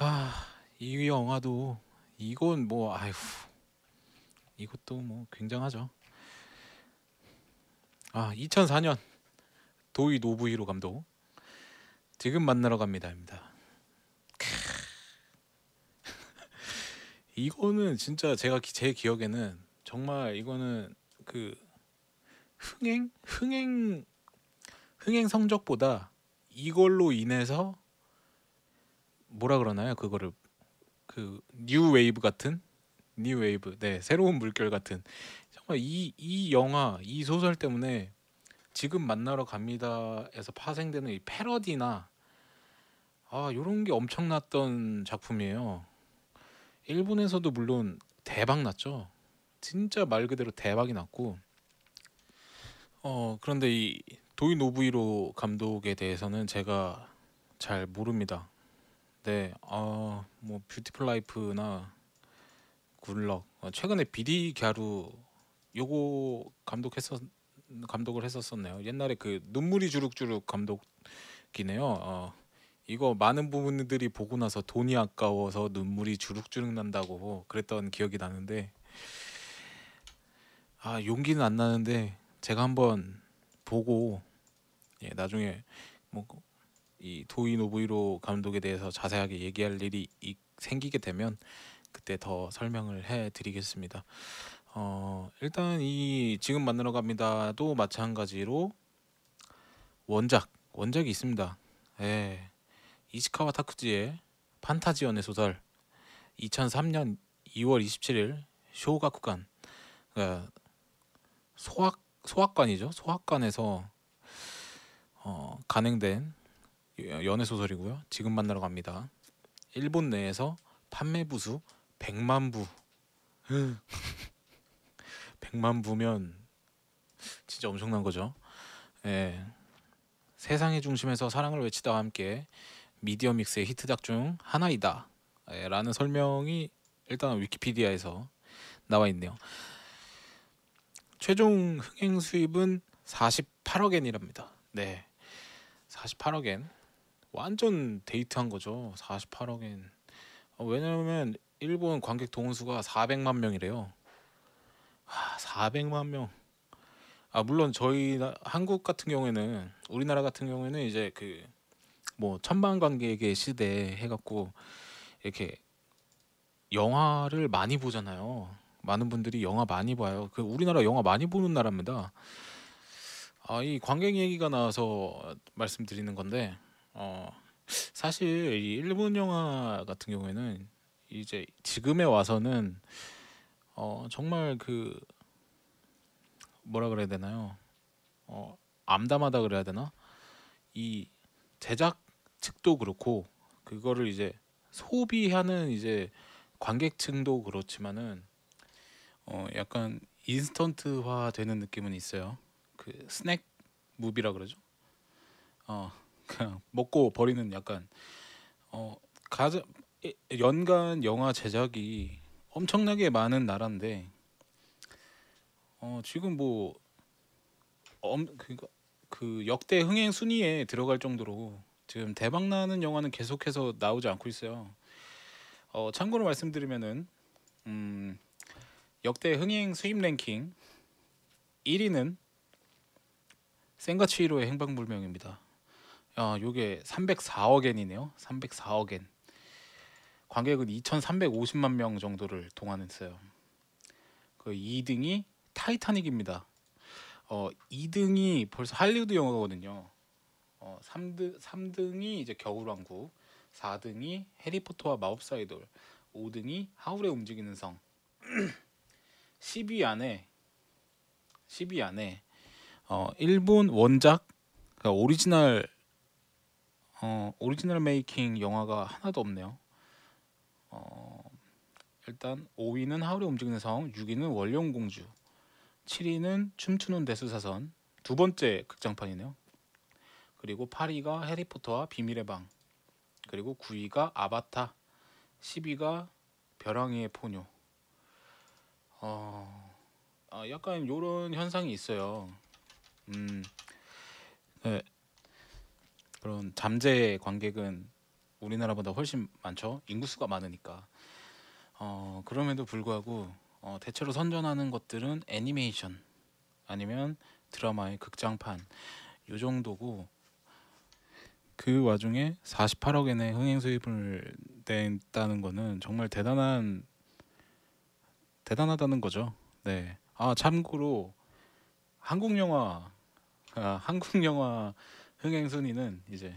[0.00, 0.32] 아,
[0.78, 1.80] 이 영화도
[2.18, 3.12] 이건 뭐 아휴.
[4.56, 5.90] 이것도 뭐 굉장하죠.
[8.12, 8.96] 아, 2004년
[9.92, 11.04] 도이 노부히로 감독.
[12.16, 13.42] 지금 만나러 갑니다입니다.
[17.36, 21.54] 이거는 진짜 제가 기- 제 기억에는 정말 이거는 그
[22.58, 24.04] 흥행 흥행
[24.98, 26.10] 흥행 성적보다
[26.50, 27.76] 이걸로 인해서
[29.28, 29.94] 뭐라 그러나요?
[29.94, 30.32] 그거를
[31.06, 32.60] 그 new wave 같은
[33.16, 35.02] new wave 네 새로운 물결 같은
[35.50, 38.12] 정말 이 이 영화 이 소설 때문에
[38.72, 42.08] 지금 만나러 갑니다에서 파생되는 이 패러디나
[43.30, 45.84] 아 요런 게 엄청났던 작품이에요.
[46.86, 49.08] 일본에서도 물론 대박 났죠.
[49.60, 51.38] 진짜 말 그대로 대박이 났고
[53.02, 54.00] 어 그런데 이
[54.36, 57.08] 도이 노부히로 감독에 대해서는 제가
[57.58, 58.48] 잘 모릅니다.
[59.24, 61.92] 네, 아 뭐 Beautiful Life나
[63.00, 65.12] Good Luck 어, 최근에 비리갸루
[65.76, 67.20] 요거 감독했었
[67.86, 68.82] 감독을 했었었네요.
[68.84, 71.84] 옛날에 그 눈물이 주룩주룩 감독이네요.
[71.84, 72.32] 어,
[72.86, 78.70] 이거 많은 부분들이 보고 나서 돈이 아까워서 눈물이 주룩주룩 난다고 그랬던 기억이 나는데
[80.80, 83.20] 아 용기는 안 나는데 제가 한번
[83.64, 84.22] 보고
[85.02, 85.62] 예, 나중에
[86.10, 86.26] 뭐
[87.00, 91.36] 이 도이 노부이로 감독에 대해서 자세하게 얘기할 일이 이- 생기게 되면
[91.92, 94.04] 그때 더 설명을 해드리겠습니다.
[94.74, 98.72] 어, 일단 이 지금 만나러 갑니다도 마찬가지로
[100.06, 101.56] 원작 원작이 있습니다.
[102.00, 102.50] 예,
[103.12, 104.18] 이시카와 타쿠지의
[104.60, 105.60] 판타지 연애 소설
[106.40, 107.16] 2003년
[107.56, 109.46] 2월 27일 쇼가쿠간
[111.56, 112.90] 소학 소학관이죠.
[112.92, 113.88] 소학관에서
[115.24, 116.34] 어, 간행된
[117.00, 118.02] 연애 소설이고요.
[118.10, 119.08] 지금 만나러 갑니다.
[119.74, 120.56] 일본 내에서
[120.90, 121.60] 판매 부수
[121.98, 122.66] 100만 부.
[125.40, 126.34] 100만 부면
[127.46, 128.34] 진짜 엄청난 거죠.
[129.06, 129.44] 예.
[130.36, 132.46] 세상의 중심에서 사랑을 외치다와 함께
[133.00, 135.08] 미디어 믹스의 히트작 중 하나이다.
[135.52, 136.68] 예, 라는 설명이
[137.08, 138.28] 일단 위키피디아에서
[138.86, 139.36] 나와 있네요.
[141.18, 144.50] 최종 흥행 수입은 48억 엔이랍니다.
[144.72, 145.04] 네.
[145.88, 146.68] 48억 엔.
[147.32, 148.92] 완전 데이트한 거죠.
[148.96, 149.84] 48억엔.
[150.56, 153.92] 어, 왜냐면 일본 관객 동원수가 400만 명이래요.
[155.06, 156.28] 아, 400만 명.
[157.30, 161.46] 아, 물론 저희 나- 한국 같은 경우에는 우리나라 같은 경우에는 이제 그
[162.20, 164.52] 뭐 천만 관객의 시대 해 갖고
[165.22, 165.56] 이렇게
[166.72, 168.50] 영화를 많이 보잖아요.
[168.82, 170.28] 많은 분들이 영화 많이 봐요.
[170.32, 172.12] 그 우리나라 영화 많이 보는 나라입니다.
[173.46, 176.56] 아, 이 관객 얘기가 나와서 말씀드리는 건데
[176.92, 177.30] 어,
[177.66, 180.68] 사실 이 일본 영화 같은 경우에는
[181.10, 182.80] 이제 지금에 와서는
[183.74, 184.98] 어, 정말 그
[186.62, 187.56] 뭐라 그래야 되나요?
[188.26, 189.92] 어, 암담하다 그래야 되나?
[190.74, 191.08] 이
[191.60, 191.98] 제작
[192.40, 193.28] 측도 그렇고
[193.64, 194.32] 그거를 이제
[194.70, 196.10] 소비하는 이제
[196.58, 198.22] 관객층도 그렇지만은
[199.26, 202.38] 어 약간 인스턴트화 되는 느낌은 있어요.
[202.76, 203.42] 그 스낵
[203.96, 204.58] 무비라 그러죠.
[205.66, 205.92] 어
[206.28, 207.88] 그냥 먹고 버리는 약간
[208.70, 208.96] 어
[210.04, 214.06] 에- 연간 영화 제작이 엄청나게 많은 나라인데
[215.80, 216.78] 어 지금 뭐
[218.00, 218.56] 엄, 그,
[219.08, 224.72] 그 역대 흥행 순위에 들어갈 정도로 지금 대박 나는 영화는 계속해서 나오지 않고 있어요.
[225.72, 227.06] 어, 참고로 말씀드리면은
[227.66, 228.18] 음,
[229.04, 230.54] 역대 흥행 수입 랭킹
[231.64, 232.16] 1위는
[233.78, 235.38] 센가치히로의 행방불명입니다.
[236.20, 238.12] 아, 요게 304억엔이네요.
[238.16, 239.06] 304억엔.
[240.28, 243.16] 관객은 2,350만 명 정도를 동원했어요.
[244.36, 246.44] 그 2등이 타이타닉입니다.
[247.28, 249.88] 어, 2등이 벌써 할리우드 영화거든요.
[250.58, 253.14] 어, 3등 3등이 이제 겨울왕국,
[253.52, 255.68] 4등이 해리포터와 마법사의 돌,
[256.16, 257.78] 5등이 하울의 움직이는 성.
[259.38, 260.26] 10위 안에
[261.46, 262.22] 10위 안에
[262.88, 264.26] 어, 일본 원작
[264.74, 265.68] 그러니까 오리지널
[267.00, 269.56] 어, 오리지널 making 영화가 하나도 없네요.
[270.70, 271.22] 어,
[272.06, 275.06] 일단 5위는 하울의 움직이는 성, 6위는 원룡 공주,
[275.86, 277.72] 7위는 춤추는 대수사선
[278.02, 279.36] 두 번째 극장판이네요.
[280.38, 282.48] 그리고 8위가 해리포터와 비밀의 방,
[283.28, 284.74] 그리고 9위가 아바타,
[285.40, 286.08] 10위가
[286.58, 287.46] 벼랑이의 포뇨.
[289.00, 289.74] 어,
[290.30, 292.32] 아, 약간 이런 현상이 있어요.
[293.08, 293.44] 음,
[294.62, 294.82] 네.
[296.20, 297.88] 그런 잠재 관객은
[298.40, 299.82] 우리나라보다 훨씬 많죠.
[299.86, 300.86] 인구수가 많으니까.
[301.78, 306.00] 어, 그럼에도 불구하고 어, 대체로 선전하는 것들은 애니메이션
[306.66, 307.16] 아니면
[307.50, 308.60] 드라마의 극장판
[309.30, 310.08] 요 정도고
[311.56, 316.84] 그 와중에 48억엔의 흥행 수입을 냈다는 거는 정말 대단한
[318.44, 319.34] 대단하다는 거죠.
[319.64, 319.98] 네.
[320.14, 321.14] 아 참고로
[321.98, 322.90] 한국 영화
[323.54, 324.72] 아, 한국 영화
[325.18, 326.34] 흥행 순위는 이제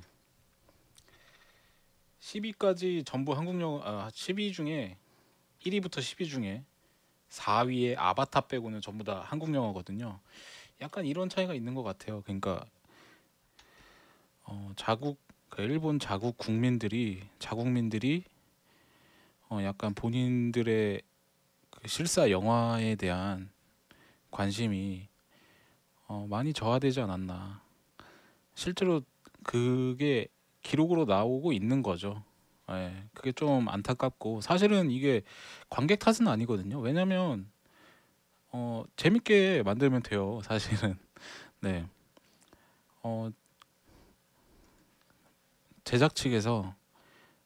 [2.20, 4.98] 10위까지 전부 한국 영화 아, 10위 중에
[5.64, 6.64] 1위부터 10위 중에
[7.30, 10.20] 4위에 아바타 빼고는 전부 다 한국 영화거든요.
[10.82, 12.22] 약간 이런 차이가 있는 것 같아요.
[12.24, 12.66] 그러니까
[14.44, 15.20] 어, 자국
[15.50, 18.24] 그 일본 자국 국민들이 자국민들이
[19.50, 21.02] 어, 약간 본인들의
[21.70, 23.52] 그 실사 영화에 대한
[24.32, 25.08] 관심이
[26.08, 27.62] 어, 많이 저하되지 않았나.
[28.62, 29.02] 실제로
[29.42, 30.28] 그게
[30.62, 32.24] 기록으로 나오고 있는 거죠.
[32.70, 35.24] 예, 그게 좀 안타깝고 사실은 이게
[35.68, 36.80] 관객 탓은 아니거든요.
[36.80, 37.50] 왜냐면
[38.52, 40.42] 어, 재밌게 만들면 돼요.
[40.44, 40.96] 사실은
[41.60, 41.88] 네,
[43.02, 43.32] 어,
[45.84, 46.76] 제작 측에서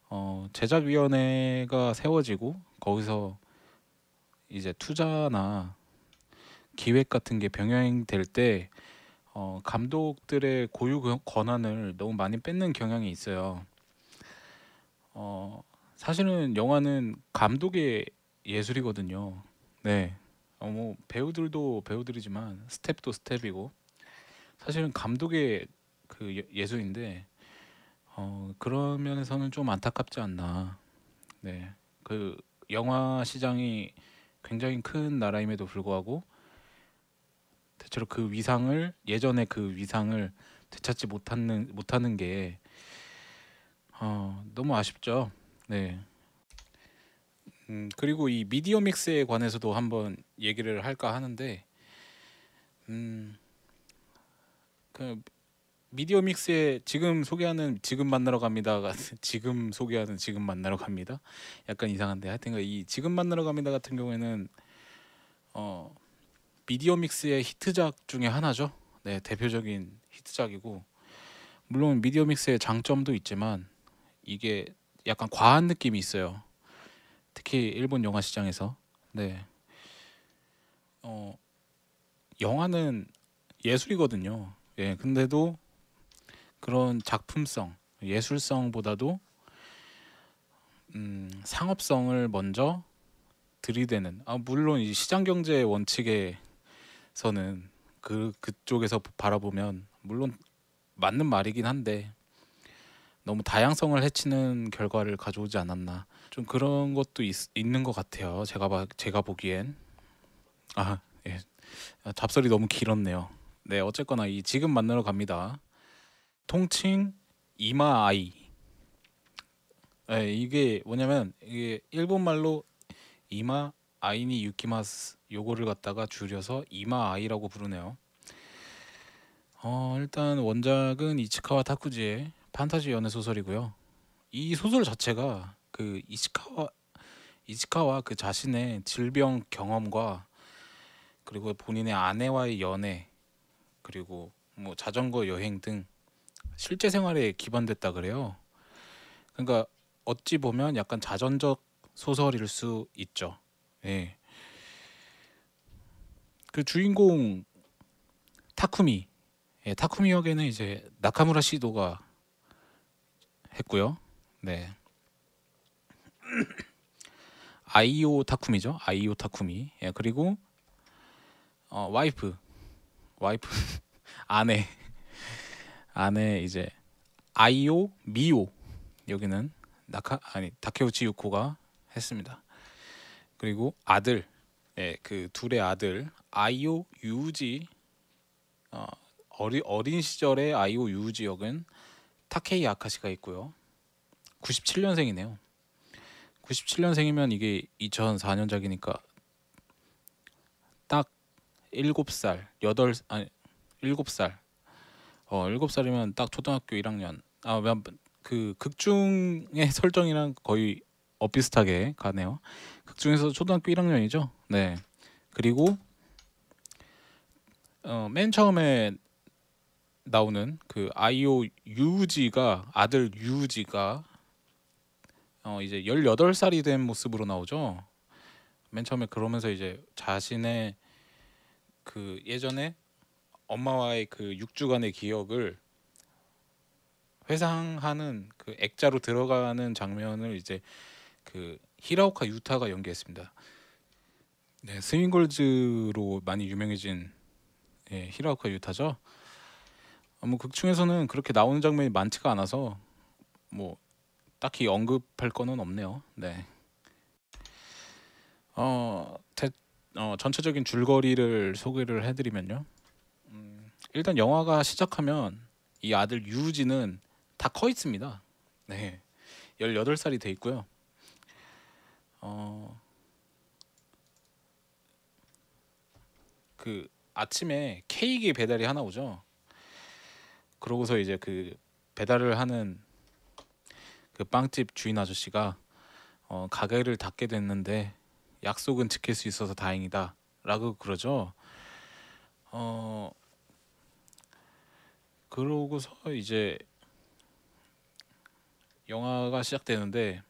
[0.10, 3.38] 어, 제작위원회가 세워지고 거기서
[4.50, 5.78] 이제 투자나
[6.76, 8.70] 기획 같은 게 병행될 때
[9.38, 13.66] 어, 감독들의 고유 권- 권한을 너무 많이 뺏는 경향이 있어요.
[15.14, 15.62] 어,
[15.98, 18.06] 사실은 영화는 감독의
[18.46, 19.44] 예술이거든요.
[19.84, 20.16] 네.
[20.60, 23.72] 어, 뭐 배우들도 배우들이지만 스텝도 스텝이고
[24.60, 25.68] 사실은 감독의
[26.08, 27.26] 그 예- 예술인데
[28.16, 30.78] 어, 그런 면에서는 좀 안타깝지 않나.
[31.42, 31.74] 네.
[32.04, 32.38] 그
[32.70, 33.92] 영화 시장이
[34.46, 36.24] 굉장히 큰 나라임에도 불구하고
[37.86, 40.32] 대체로 그 위상을 예전의 그 위상을
[40.72, 42.58] 되찾지 못하는 못하는 게
[44.00, 45.32] 어, 너무 아쉽죠.
[45.68, 46.00] 네.
[47.70, 51.64] 음, 그리고 이 미디어 믹스에 관해서도 한번 얘기를 할까 하는데
[52.90, 53.38] 음,
[54.92, 55.22] 그
[55.90, 58.82] 미디어 믹스에 지금 소개하는 지금 만나러 갑니다
[59.22, 61.22] 지금 소개하는 지금 만나러 갑니다
[61.70, 64.48] 약간 이상한데 하여튼 그이 지금 만나러 갑니다 같은 경우에는
[65.54, 65.96] 어
[66.66, 68.72] 미디어 믹스의 히트작 중에 하나죠.
[69.04, 70.84] 네 대표적인 히트작이고
[71.68, 73.68] 물론 미디어 믹스의 장점도 있지만
[74.24, 74.66] 이게
[75.06, 76.42] 약간 과한 느낌이 있어요.
[77.36, 78.76] 특히 일본 영화 시장에서.
[79.12, 79.46] 네.
[81.04, 81.38] 어,
[82.42, 83.08] 영화는
[83.64, 84.54] 예술이거든요.
[84.80, 85.58] 예 근데도
[86.60, 89.20] 그런 작품성, 예술성보다도
[90.96, 92.84] 음, 상업성을 먼저
[93.62, 94.22] 들이대는.
[94.26, 96.38] 아, 물론 이 시장 경제 원칙에
[97.16, 97.70] 서는
[98.02, 100.38] 그 그쪽에서 바라보면 물론
[100.96, 102.12] 맞는 말이긴 한데
[103.24, 106.06] 너무 다양성을 해치는 결과를 가져오지 않았나.
[106.30, 108.44] 좀 그런 것도 있, 있는 것 같아요.
[108.46, 109.76] 제가 봐, 제가 보기엔
[110.76, 111.40] 아 예.
[112.04, 113.30] 아, 잡설이 너무 길었네요.
[113.64, 115.60] 네 어쨌거나 이 지금 만나러 갑니다.
[116.48, 117.14] 통칭
[117.56, 118.34] 이마 아이.
[120.12, 122.66] 예, 이게 뭐냐면 이게 일본 말로
[123.30, 123.72] 이마
[124.06, 127.98] 아이니 유키마스 요거를 갖다가 줄여서 이마 아이라고 부르네요.
[129.64, 133.74] 어, 일단 원작은 이치카와 타쿠지의 판타지 연애 소설이고요.
[134.30, 136.70] 이 소설 자체가 그 이치카와
[137.48, 140.28] 이치카와 그 자신의 질병 경험과
[141.24, 143.10] 그리고 본인의 아내와의 연애
[143.82, 145.88] 그리고 뭐 자전거 여행 등
[146.58, 148.36] 실제 생활에 기반됐다 그래요.
[149.34, 149.66] 그러니까
[150.04, 151.64] 어찌 보면 약간 자전적
[151.96, 153.40] 소설일 수 있죠.
[153.86, 154.16] 예.
[156.52, 157.44] 그 주인공
[158.56, 159.08] 타쿠미,
[159.68, 162.00] 예, 타쿠미 역에는 이제 나카무라 시도가
[163.56, 163.98] 했고요.
[164.42, 164.74] 네.
[167.66, 168.80] 아이오 타쿠미죠.
[168.86, 169.72] 아이오 타쿠미.
[169.82, 170.38] 예, 그리고
[171.70, 172.38] 어, 와이프,
[173.18, 173.48] 와이프
[174.28, 174.68] 아내.
[175.98, 176.70] 안에 이제
[177.34, 178.48] 아이오 미오
[179.08, 179.50] 여기는
[179.86, 181.56] 나카 아니 다케우치 유코가
[181.96, 182.42] 했습니다.
[183.38, 184.26] 그리고 아들
[184.78, 187.68] 예, 그 둘의 아들 아이오 유지
[188.72, 188.86] 어,
[189.30, 191.66] 어리, 어린 시절의 아이오 유지 역은
[192.28, 193.54] 타케이 아카시가 있고요.
[194.42, 195.38] 97년생이네요.
[196.44, 199.02] 97년생이면 이게 2004년작이니까
[200.88, 201.10] 딱
[201.74, 203.30] 7살, 8 아니
[203.82, 204.38] 7살.
[205.28, 207.22] 어, 7살이면 딱 초등학교 1학년.
[207.44, 207.62] 아,
[208.22, 210.82] 그 극중의 설정이랑 거의
[211.20, 212.40] 엇비슷하게 가네요.
[212.84, 214.30] 극 중에서 초등학교 1학년이죠.
[214.50, 214.76] 네.
[215.34, 215.78] 그리고
[217.84, 218.92] 어, 맨 처음에
[220.04, 224.04] 나오는 그 아이오 유지가 아들 유지가
[225.44, 227.84] 어 이제 18살이 된 모습으로 나오죠.
[228.70, 230.76] 맨 처음에 그러면서 이제 자신의
[231.84, 232.76] 그 예전에
[233.48, 235.58] 엄마와의 그 6주간의 기억을
[237.30, 240.62] 회상하는 그 액자로 들어가는 장면을 이제
[241.26, 243.32] 그 히라오카 유타가 연기했습니다.
[244.62, 247.12] 네, 스윙걸즈로 많이 유명해진
[247.92, 248.96] 예, 히라오카 유타죠.
[250.22, 252.80] 어, 뭐 극중에서는 그렇게 나오는 장면이 많지가 않아서
[253.52, 253.78] 뭐
[254.40, 256.02] 딱히 언급할 거는 없네요.
[256.16, 256.46] 네.
[258.56, 259.50] 어, 대,
[259.96, 262.66] 어 전체적인 줄거리를 소개를 해드리면요.
[263.28, 265.40] 음, 일단 영화가 시작하면
[265.82, 267.00] 이 아들 유지는
[267.38, 268.22] 다커 있습니다.
[268.68, 269.02] 네,
[269.60, 270.66] 18살이 돼 있고요.
[272.28, 272.82] 어,
[276.58, 279.22] 그 아침에 케이크 배달이 하나 오죠.
[280.58, 281.56] 그러고서 이제 그
[281.94, 282.82] 배달을 하는
[284.14, 285.56] 그 빵집 주인 아저씨가
[286.28, 287.94] 어, 가게를 닫게 됐는데
[288.44, 291.32] 약속은 지킬 수 있어서 다행이다 라고 그러죠.
[292.46, 293.12] 어
[295.30, 296.58] 그러고서 이제
[298.90, 300.24] 영화가 시작되는데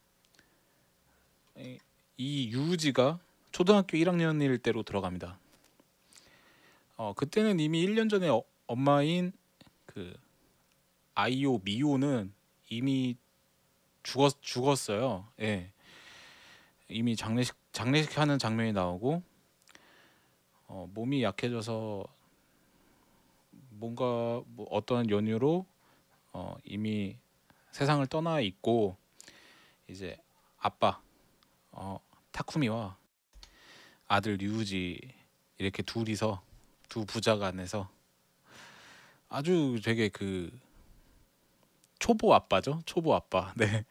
[2.18, 3.20] 이, 이 유지가
[3.52, 5.40] 초등학교 1학년일 때로 들어갑니다.
[6.98, 9.34] 어 그때는 이미 1년 전에 어, 엄마인
[9.86, 10.14] 그
[11.14, 12.34] 아이오 미오는
[12.70, 13.18] 이미
[14.04, 15.28] 죽었 죽었어요.
[15.42, 15.72] 예.
[16.88, 19.24] 이미 장례식 장례식 하는 장면이 나오고
[20.68, 22.06] 어, 몸이 약해져서
[23.72, 25.66] 뭔가 뭐 어떤 연유로
[26.34, 27.18] 어, 이미
[27.72, 28.96] 세상을 떠나 있고
[29.88, 30.18] 이제
[30.58, 31.02] 아빠
[31.76, 32.00] 어,
[32.32, 32.98] 타쿠미와
[34.08, 35.00] 아들 류우지
[35.58, 36.42] 이렇게 둘이서
[36.90, 37.90] 두 부자간에서
[39.30, 40.52] 아주 되게 그
[42.00, 43.86] 초보 아빠죠 초보 아빠 네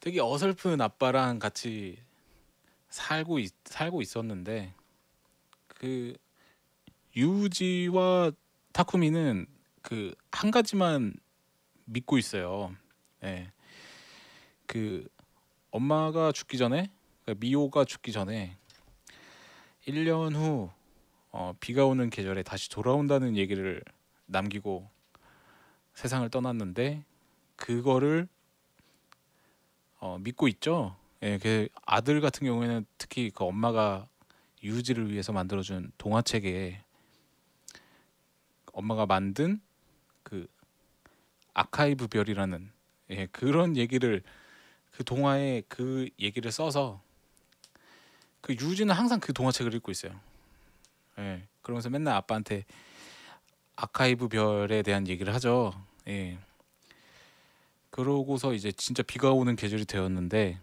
[0.00, 1.98] 되게 어설픈 아빠랑 같이
[2.88, 4.74] 살고 있, 살고 있었는데
[5.68, 6.16] 그
[7.14, 8.32] 유지와
[8.72, 9.46] 타쿠미는
[9.82, 11.14] 그 한 가지만
[11.84, 12.74] 믿고 있어요.
[13.22, 13.52] 예.
[14.66, 15.06] 그
[15.72, 16.90] 엄마가 죽기 전에
[17.24, 18.56] 그러니까 미호가 죽기 전에
[19.88, 20.70] 1년 후
[21.30, 23.82] 어, 비가 오는 계절에 다시 돌아온다는 얘기를
[24.26, 24.88] 남기고
[25.94, 27.04] 세상을 떠났는데
[27.56, 28.28] 그거를
[29.98, 30.94] 어, 믿고 있죠.
[31.22, 34.08] 예, 그 아들 같은 경우에는 특히 그 엄마가
[34.62, 36.82] 유지를 위해서 만들어준 동화책에
[38.72, 39.60] 엄마가 만든
[40.22, 40.46] 그
[41.54, 42.70] 아카이브 별이라는
[43.10, 44.22] 예, 그런 얘기를
[44.92, 47.02] 그 동화에 그 얘기를 써서
[48.40, 50.18] 그 유지는 항상 그 동화책을 읽고 있어요.
[51.18, 52.64] 예, 그러면서 맨날 아빠한테
[53.76, 55.72] 아카이브 별에 대한 얘기를 하죠.
[56.08, 56.38] 예.
[57.90, 60.58] 그러고서 이제 진짜 비가 오는 계절이 되었는데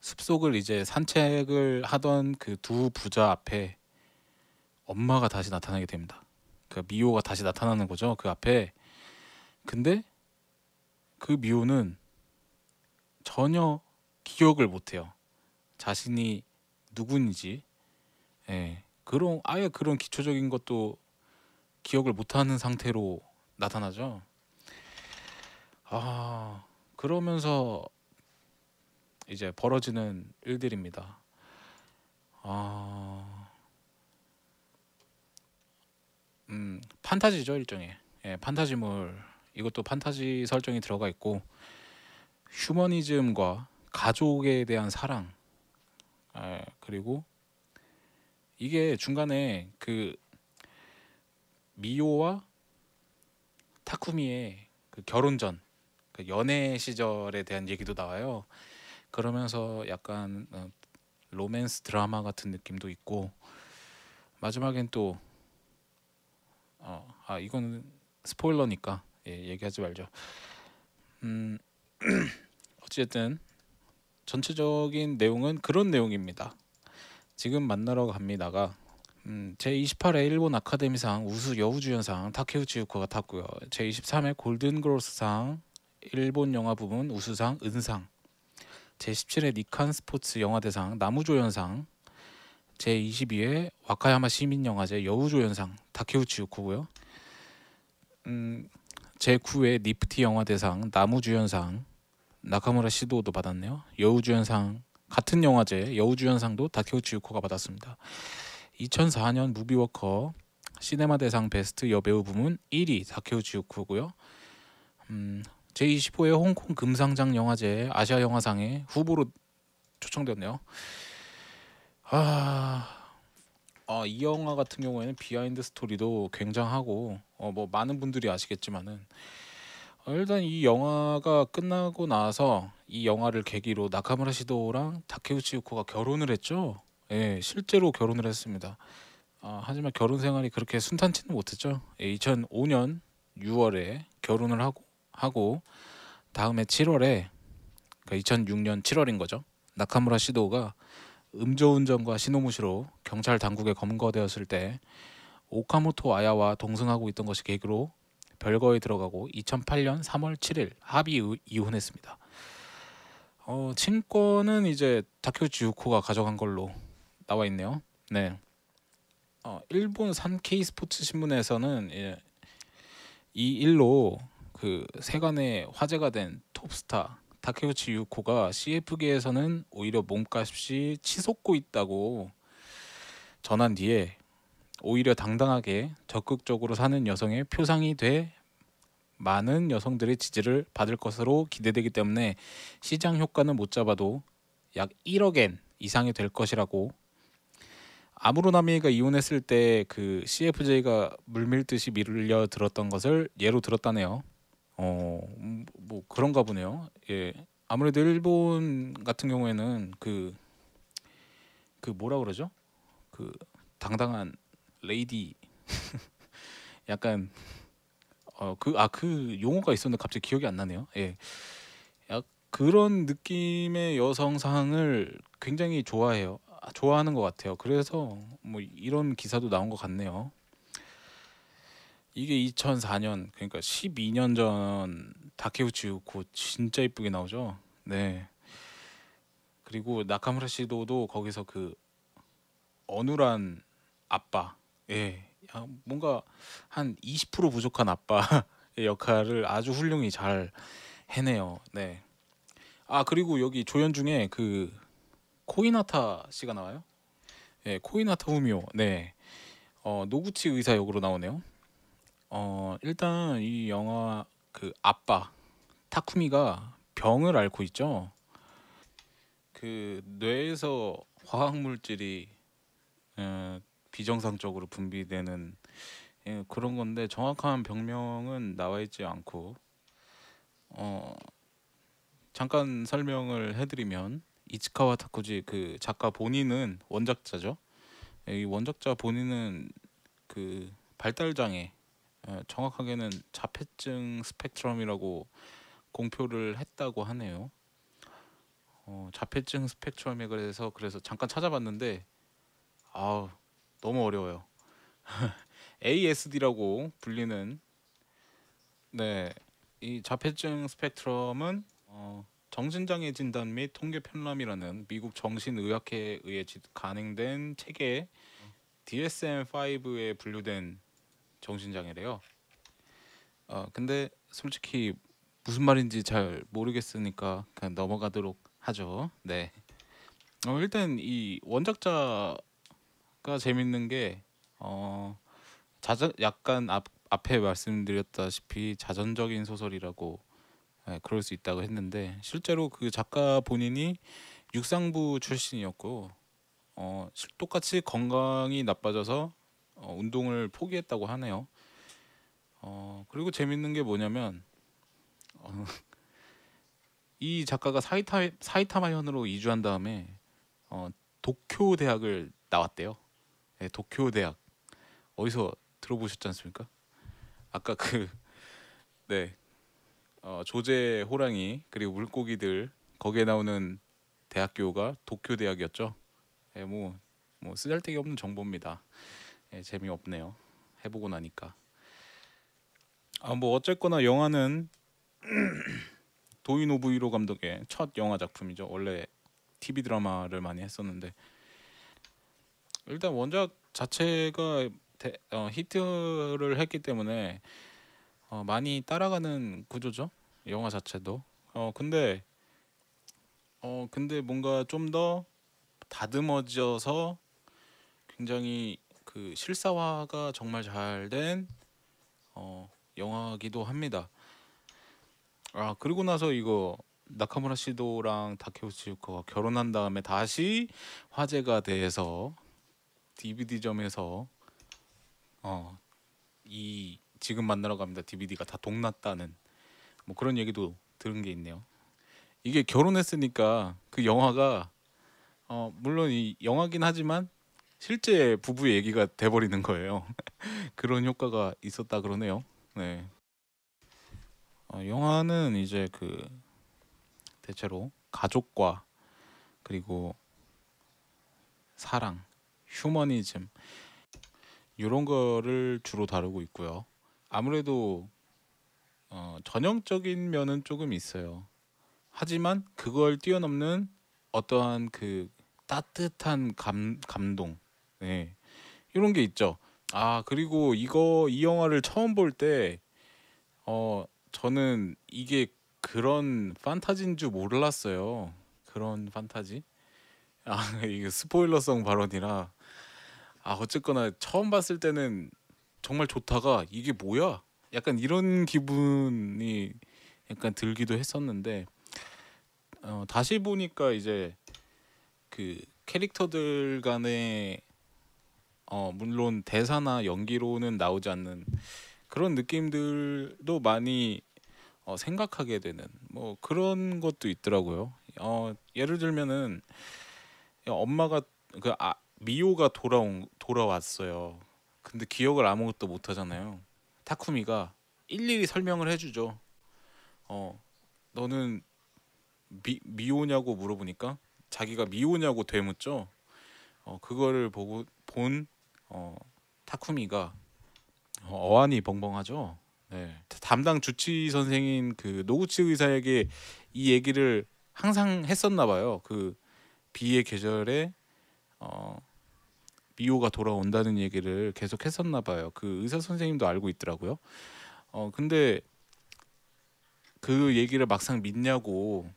[0.00, 3.76] 숲속을 이제 산책을 하던 그 두 부자 앞에
[4.84, 6.24] 엄마가 다시 나타나게 됩니다.
[6.68, 8.14] 그 미호가 다시 나타나는 거죠.
[8.16, 8.72] 그 앞에.
[9.66, 10.02] 근데
[11.18, 11.96] 그 미호는
[13.26, 13.80] 전혀
[14.22, 15.12] 기억을 못 해요.
[15.78, 16.44] 자신이
[16.94, 17.64] 누군지.
[18.48, 18.84] 예.
[19.02, 20.96] 그런 아예 그런 기초적인 것도
[21.82, 23.20] 기억을 못 하는 상태로
[23.56, 24.22] 나타나죠.
[25.86, 26.64] 아,
[26.94, 27.84] 그러면서
[29.28, 31.18] 이제 벌어지는 일들입니다.
[32.42, 33.48] 아,
[36.48, 37.98] 음, 판타지죠 일종의.
[38.24, 39.20] 예, 판타지물.
[39.54, 41.42] 이것도 판타지 설정이 들어가 있고
[42.50, 45.32] 휴머니즘과 가족에 대한 사랑.
[46.38, 47.24] 예, 그리고
[48.58, 50.16] 이게 중간에 그
[51.74, 52.44] 미호와
[53.84, 55.66] 타쿠미의 그 결혼 전
[56.16, 58.46] 그 연애 시절에 대한 얘기도 나와요.
[59.10, 60.70] 그러면서 약간 어,
[61.30, 63.30] 로맨스 드라마 같은 느낌도 있고
[64.40, 65.18] 마지막엔 또
[66.78, 67.84] 어, 아 이거는
[68.24, 70.08] 스포일러니까 예, 얘기하지 말죠.
[71.22, 71.58] 음
[72.82, 73.38] 어쨌든
[74.26, 76.54] 전체적인 내용은 그런 내용입니다.
[77.36, 78.74] 지금 만나러 갑니다가
[79.26, 83.44] 음, 제28회 일본 아카데미상 우수 여우주연상 타케우치 유코가 탔고요.
[83.70, 85.60] 제23회 골든글로스상
[86.12, 88.06] 일본 영화 부문 우수상 은상
[88.98, 91.86] 제17회 니칸 스포츠 영화대상 나무조연상
[92.78, 96.86] 제22회 와카야마 시민영화제 여우조연상 타케우치 유코고요.
[98.26, 98.68] 음,
[99.18, 101.84] 제9회 니프티 영화대상 나무주연상
[102.40, 103.82] 나카무라 시도도 받았네요.
[103.98, 107.96] 여우주연상 같은 영화제 여우주연상도 다케우치 유코가 받았습니다.
[108.80, 110.32] 2004년 무비워커
[110.80, 114.10] 시네마 대상 베스트 여배우 부문 1위 다케우치 유코고요.
[115.10, 115.42] 음,
[115.74, 119.26] 제25회 홍콩 금상장 영화제 아시아 영화상에 후보로
[120.00, 120.60] 초청되었네요.
[122.04, 122.88] 아,
[123.86, 129.00] 아, 이 영화 같은 경우에는 behind story도 굉장하고 어, 뭐 많은 분들이 아시겠지만은
[130.06, 136.80] 어, 일단 이 영화가 끝나고 나서 이 영화를 계기로 나카무라 시도랑 다케우치 유코가 결혼을 했죠.
[137.10, 138.76] 예, 실제로 결혼을 했습니다.
[139.40, 141.80] 아, 하지만 결혼 생활이 그렇게 순탄치는 못했죠.
[142.00, 143.00] 예, 2005년
[143.38, 145.62] 6월에 결혼을 하고 하고
[146.32, 147.28] 다음에 7월에
[148.04, 149.44] 그러니까 2006년 7월인 거죠.
[149.74, 150.74] 나카무라 시도가
[151.34, 154.80] 음주운전과 신호무시로 경찰 당국에 검거되었을 때
[155.50, 157.92] 오카모토 아야와 동승하고 있던 것이 계기로
[158.38, 162.18] 별거에 들어가고 2008년 3월 7일 합의 의- 이혼했습니다.
[163.46, 166.70] 어, 친권은 이제 다케우치 유코가 가져간 걸로
[167.26, 167.80] 나와 있네요.
[168.10, 168.36] 네.
[169.44, 172.16] 어, 일본 산케이 스포츠 신문에서는 예,
[173.32, 174.18] 이 일로
[174.52, 182.32] 그 세간의 화제가 된 톱스타 다케우치 유코가 CF계에서는 오히려 몸값이 치솟고 있다고
[183.42, 184.16] 전한 뒤에
[184.82, 188.32] 오히려 당당하게 적극적으로 사는 여성의 표상이 돼
[189.18, 192.36] 많은 여성들의 지지를 받을 것으로 기대되기 때문에
[192.82, 194.22] 시장 효과는 못 잡아도
[194.76, 196.90] 약 1억엔 이상이 될 것이라고
[198.14, 204.22] 아무로나미가 이혼했을 때 그 CFJ가 물밀듯이 밀려 들었던 것을 예로 들었다네요.
[204.78, 206.88] 어, 음, 뭐 그런가 보네요.
[207.10, 207.32] 예.
[207.68, 210.34] 아무래도 일본 같은 경우에는 그,
[211.80, 212.50] 그 뭐라 그러죠?
[213.10, 213.32] 그
[213.78, 214.34] 당당한
[214.86, 215.34] 레이디
[216.88, 217.30] 약간
[218.36, 220.86] 어그아 그 용어가 있었는데 갑자기 기억이 안 나네요.
[220.96, 221.16] 예.
[222.10, 226.38] 약 그런 느낌의 여성상을 굉장히 좋아해요.
[226.60, 227.56] 아, 좋아하는 것 같아요.
[227.56, 230.32] 그래서 뭐 이런 기사도 나온 것 같네요.
[232.14, 237.58] 이게 2004년 그러니까 12년 전 다케우치 유코 진짜 이쁘게 나오죠.
[237.84, 238.26] 네.
[239.64, 241.74] 그리고 나카무라 시도도 거기서 그
[242.86, 243.62] 어눌한
[244.08, 244.55] 아빠,
[244.90, 245.24] 예,
[245.54, 246.22] 야, 뭔가
[246.68, 248.42] 한 20% 부족한 아빠의
[248.78, 250.52] 역할을 아주 훌륭히 잘
[251.10, 251.60] 해내요.
[251.72, 252.02] 네.
[252.86, 254.72] 아 그리고 여기 조연 중에 그
[255.44, 256.84] 코이나타 씨가 나와요.
[257.66, 258.62] 예, 코이나타 후미오.
[258.74, 259.12] 네.
[259.82, 261.42] 어, 노구치 의사 역으로 나오네요.
[262.30, 265.32] 어, 일단 이 영화 그 아빠
[265.88, 268.10] 타쿠미가 병을 앓고 있죠.
[269.52, 272.28] 그 뇌에서 화학 물질이
[273.16, 273.60] 어,
[273.96, 275.56] 비정상적으로 분비되는
[276.26, 279.54] 예, 그런 건데 정확한 병명은 나와 있지 않고
[280.68, 281.16] 어,
[282.34, 284.20] 잠깐 설명을 해드리면
[284.52, 287.56] 이츠카와 타쿠지 그 작가 본인은 원작자죠.
[288.28, 289.70] 이 원작자 본인은
[290.26, 291.72] 그 발달 장애,
[292.28, 295.26] 어, 정확하게는 자폐증 스펙트럼이라고
[295.92, 297.50] 공표를 했다고 하네요.
[298.84, 302.04] 어, 자폐증 스펙트럼에 그래서 그래서 잠깐 찾아봤는데
[302.92, 303.34] 아
[303.80, 304.44] 너무 어려워요.
[305.84, 307.60] ASD라고 불리는
[308.92, 309.32] 네,
[309.80, 318.08] 이 자폐증 스펙트럼은 어, 정신장애 진단 및 통계 편람이라는 미국 정신의학회에 의해 지- 간행된 체계
[318.86, 320.80] DSM-5에 분류된
[321.40, 322.20] 정신장애래요.
[323.48, 324.94] 어, 근데 솔직히
[325.44, 329.10] 무슨 말인지 잘 모르겠으니까 그냥 넘어가도록 하죠.
[329.22, 329.52] 네.
[330.48, 332.36] 어, 일단 이 원작자
[333.26, 334.22] 가 재밌는 게
[334.60, 335.18] 어,
[335.80, 340.20] 자전 약간 앞, 앞에 말씀드렸다시피 자전적인 소설이라고
[340.88, 343.96] 예, 그럴 수 있다고 했는데 실제로 그 작가 본인이
[344.54, 346.12] 육상부 출신이었고
[346.76, 349.34] 어, 실- 똑같이 건강이 나빠져서
[349.74, 351.48] 어, 운동을 포기했다고 하네요.
[352.60, 354.44] 어, 그리고 재밌는 게 뭐냐면
[355.40, 355.64] 어,
[357.18, 360.06] 이 작가가 사이타 사이타마 현으로 이주한 다음에
[360.70, 360.90] 어,
[361.22, 362.96] 도쿄 대학을 나왔대요.
[363.58, 364.36] 네, 도쿄 대학
[365.16, 366.68] 어디서 들어보셨지 않습니까?
[367.52, 368.08] 아까 그
[369.08, 369.34] 네.
[370.22, 373.78] 어, 조제 호랑이 그리고 물고기들 거기에 나오는
[374.28, 375.94] 대학교가 도쿄 대학이었죠.
[376.56, 376.98] 예, 뭐
[377.40, 378.82] 뭐 쓰잘데기 없는 정보입니다.
[379.52, 380.34] 예, 재미 없네요.
[380.84, 381.54] 해보고 나니까.
[383.20, 384.68] 아 뭐 어쨌거나 영화는
[386.42, 388.68] 도이노 부이로 감독의 첫 영화 작품이죠.
[388.68, 389.06] 원래
[389.60, 391.12] TV 드라마를 많이 했었는데
[392.86, 394.68] 일단 원작 자체가
[394.98, 397.40] 대, 어, 히트를 했기 때문에
[398.30, 400.10] 어, 많이 따라가는 구조죠.
[400.48, 401.22] 영화 자체도.
[401.54, 402.22] 어 근데
[403.60, 405.24] 어 근데 뭔가 좀 더
[405.88, 407.18] 다듬어져서
[408.08, 411.48] 굉장히 그 실사화가 정말 잘 된
[412.34, 414.08] 어 영화기도 합니다.
[415.52, 416.76] 아 그리고 나서 이거
[417.06, 420.68] 나카무라 시도랑 다케우치 유코가 결혼한 다음에 다시
[421.10, 422.34] 화제가 돼서
[423.16, 424.26] DVD점에서
[425.42, 425.78] 어
[426.46, 429.34] 이 지금 만나러 갑니다 DVD가 다 동났다는
[430.04, 431.64] 뭐 그런 얘기도 들은 게 있네요.
[432.44, 434.70] 이게 결혼했으니까 그 영화가
[435.48, 437.28] 어 물론 이 영화긴 하지만
[437.78, 440.06] 실제 부부의 얘기가 돼버리는 거예요.
[440.76, 442.44] 그런 효과가 있었다 그러네요.
[442.74, 443.04] 네.
[444.68, 446.24] 어, 영화는 이제 그
[447.42, 448.84] 대체로 가족과
[449.62, 450.14] 그리고
[451.76, 452.24] 사랑,
[452.68, 453.48] 휴머니즘
[454.76, 456.84] 이런 거를 주로 다루고 있고요.
[457.28, 458.08] 아무래도
[459.10, 461.46] 어, 전형적인 면은 조금 있어요.
[462.10, 463.88] 하지만 그걸 뛰어넘는
[464.32, 465.28] 어떠한 그
[465.66, 467.58] 따뜻한 감 감동,
[468.00, 468.34] 네.
[468.94, 469.58] 이런 게 있죠.
[469.92, 472.78] 아 그리고 이거 이 영화를 처음 볼 때
[473.66, 475.48] 어 저는 이게
[475.80, 478.32] 그런 판타지인 줄 몰랐어요.
[478.64, 479.62] 그런 판타지?
[480.44, 480.56] 아
[480.86, 482.52] 이게 스포일러성 발언이라
[483.46, 485.30] 아 어쨌거나 처음 봤을 때는
[485.80, 487.44] 정말 좋다가 이게 뭐야?
[487.74, 489.72] 약간 이런 기분이
[490.28, 491.66] 약간 들기도 했었는데
[492.82, 494.34] 어, 다시 보니까 이제
[495.30, 497.60] 그 캐릭터들 간의
[498.68, 501.44] 어 물론 대사나 연기로는 나오지 않는
[502.08, 504.22] 그런 느낌들도 많이
[504.84, 507.92] 어, 생각하게 되는 뭐 그런 것도 있더라고요.
[508.18, 509.60] 어 예를 들면은
[510.66, 511.20] 엄마가
[511.60, 514.38] 그 아, 미호가 돌아온 돌아왔어요.
[514.82, 516.60] 근데 기억을 아무것도 못 하잖아요.
[517.04, 517.72] 타쿠미가
[518.08, 519.38] 일일이 설명을 해주죠.
[520.28, 520.60] 어
[521.12, 521.62] 너는
[522.48, 524.18] 미 미호냐고 물어보니까
[524.50, 526.08] 자기가 미호냐고 되묻죠.
[526.84, 528.46] 어 그거를 보고 본
[528.88, 529.16] 어,
[529.64, 530.32] 타쿠미가
[531.24, 532.56] 어, 어안이 벙벙하죠.
[532.90, 533.14] 네.
[533.40, 536.28] 담당 주치 선생인 그 노구치 의사에게
[536.72, 539.00] 이 얘기를 항상 했었나 봐요.
[539.02, 539.36] 그
[539.92, 540.92] 비의 계절에
[541.58, 541.96] 어
[542.96, 545.50] 미호가 돌아온다는 얘기를 계속 했었나 봐요.
[545.54, 547.18] 그 의사 선생님도 알고 있더라고요.
[547.92, 548.60] 어 근데
[550.20, 552.10] 그 얘기를 막상 믿냐고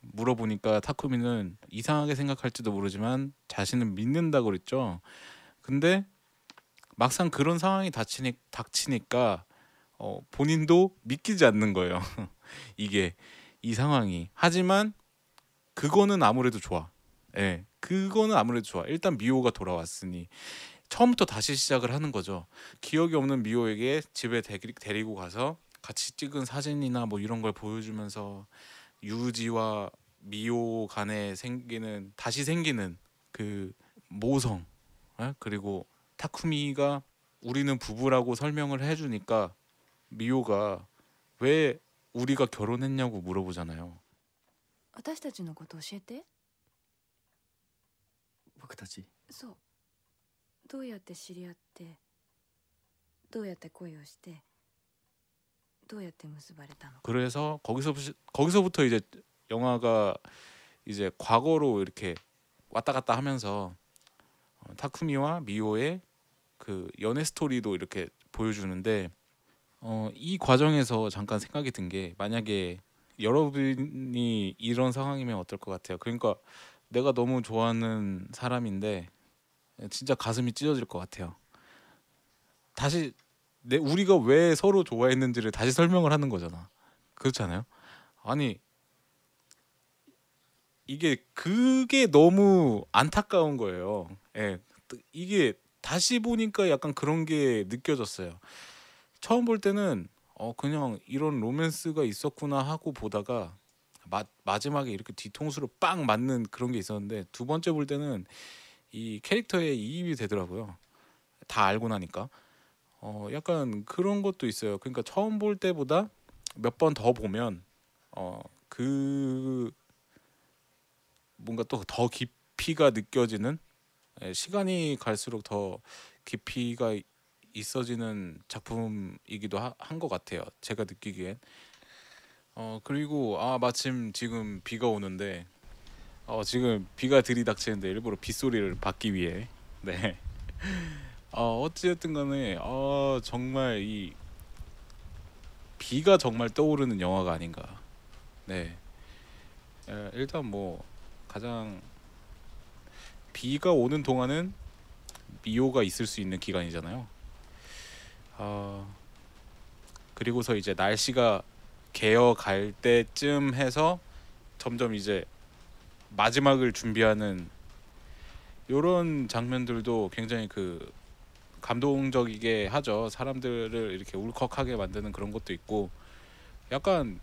[0.00, 5.00] 물어보니까 타쿠미는 이상하게 생각할지도 모르지만 자신은 믿는다고 그랬죠.
[5.60, 6.04] 근데
[6.96, 9.44] 막상 그런 상황이 닥치니, 닥치니까
[9.98, 12.00] 어, 본인도 믿기지 않는 거예요.
[12.76, 13.14] 이게
[13.62, 14.30] 이 상황이.
[14.34, 14.92] 하지만
[15.74, 16.90] 그거는 아무래도 좋아.
[17.38, 17.64] 예.
[17.81, 18.83] 그거는 아무래도 좋아.
[18.85, 20.27] 일단 미호가 돌아왔으니
[20.89, 22.47] 처음부터 다시 시작을 하는 거죠.
[22.81, 28.47] 기억이 없는 미호에게 집에 데리, 데리고 가서 같이 찍은 사진이나 뭐 이런 걸 보여주면서
[29.03, 29.89] 유지와
[30.19, 32.97] 미호 간에 생기는 다시 생기는
[33.31, 33.71] 그
[34.09, 34.65] 모성
[35.21, 35.33] 예?
[35.39, 35.85] 그리고
[36.17, 37.03] 타쿠미가
[37.41, 39.53] 우리는 부부라고 설명을 해주니까
[40.09, 40.87] 미호가
[41.39, 41.79] 왜
[42.13, 43.99] 우리가 결혼했냐고 물어보잖아요.
[44.97, 46.23] 私たちのこと教えて
[48.61, 49.55] 僕たちそう
[50.67, 51.97] どうやって知り合って
[53.31, 54.41] どうやって恋をして
[55.87, 57.93] どうやって結ばれたのか 그래서 거기서
[58.33, 58.99] 거기서부터 이제
[59.49, 60.17] 영화가
[60.85, 62.15] 이제 과거로 이렇게
[62.69, 63.73] 왔다 갔다 하면서
[64.59, 66.01] 어, 타쿠미와 미호의
[66.57, 69.09] 그 연애 스토리도 이렇게 보여주는데
[69.79, 72.79] 어, 이 과정에서 잠깐 생각이 든 게 만약에
[73.19, 75.97] 여러분이 이런 상황이면 어떨 것 같아요.
[75.97, 76.35] 그러니까
[76.92, 79.08] 내가 너무 좋아하는 사람인데
[79.90, 81.34] 진짜 가슴이 찢어질 것 같아요.
[82.74, 83.12] 다시
[83.62, 86.68] 내 우리가 왜 서로 좋아했는지를 다시 설명을 하는 거잖아.
[87.14, 87.64] 그렇잖아요.
[88.22, 88.58] 아니
[90.86, 94.08] 이게 그게 너무 안타까운 거예요.
[94.36, 94.58] 예.
[95.12, 98.38] 이게 다시 보니까 약간 그런 게 느껴졌어요.
[99.20, 103.56] 처음 볼 때는 어 그냥 이런 로맨스가 있었구나 하고 보다가
[104.12, 108.26] 마, 마지막에 이렇게 뒤통수로 빵 맞는 그런 게 있었는데 두 번째 볼 때는
[108.92, 110.76] 이 캐릭터에 이입이 되더라고요.
[111.48, 112.28] 다 알고 나니까
[113.00, 114.78] 어 약간 그런 것도 있어요.
[114.78, 116.10] 그러니까 처음 볼 때보다
[116.56, 117.64] 몇 번 더 보면
[118.12, 119.72] 어그
[121.36, 123.58] 뭔가 또 더 깊이가 느껴지는
[124.22, 125.80] 예, 시간이 갈수록 더
[126.24, 126.96] 깊이가
[127.54, 130.44] 있어지는 작품이기도 한 것 같아요.
[130.62, 131.38] 제가 느끼기엔.
[132.54, 135.46] 어 그리고 아 마침 지금 비가 오는데
[136.26, 139.48] 어 지금 비가 들이닥치는데 일부러 빗소리를 받기 위해
[139.80, 140.18] 네.
[141.32, 144.12] 어 어찌됐든 간에 어 정말 이
[145.78, 147.80] 비가 정말 떠오르는 영화가 아닌가.
[148.44, 148.76] 네.
[149.88, 150.84] 에, 일단 뭐
[151.26, 151.80] 가장
[153.32, 154.52] 비가 오는 동안은
[155.42, 157.06] 미호가 있을 수 있는 기간이잖아요.
[158.38, 158.94] 어,
[160.14, 161.42] 그리고서 이제 날씨가
[161.92, 163.98] 개어 갈 때쯤 해서
[164.58, 165.24] 점점 이제
[166.10, 167.48] 마지막을 준비하는
[168.70, 170.90] 요런 장면들도 굉장히 그
[171.60, 173.08] 감동적이게 하죠.
[173.08, 175.90] 사람들을 이렇게 울컥하게 만드는 그런 것도 있고
[176.70, 177.20] 약간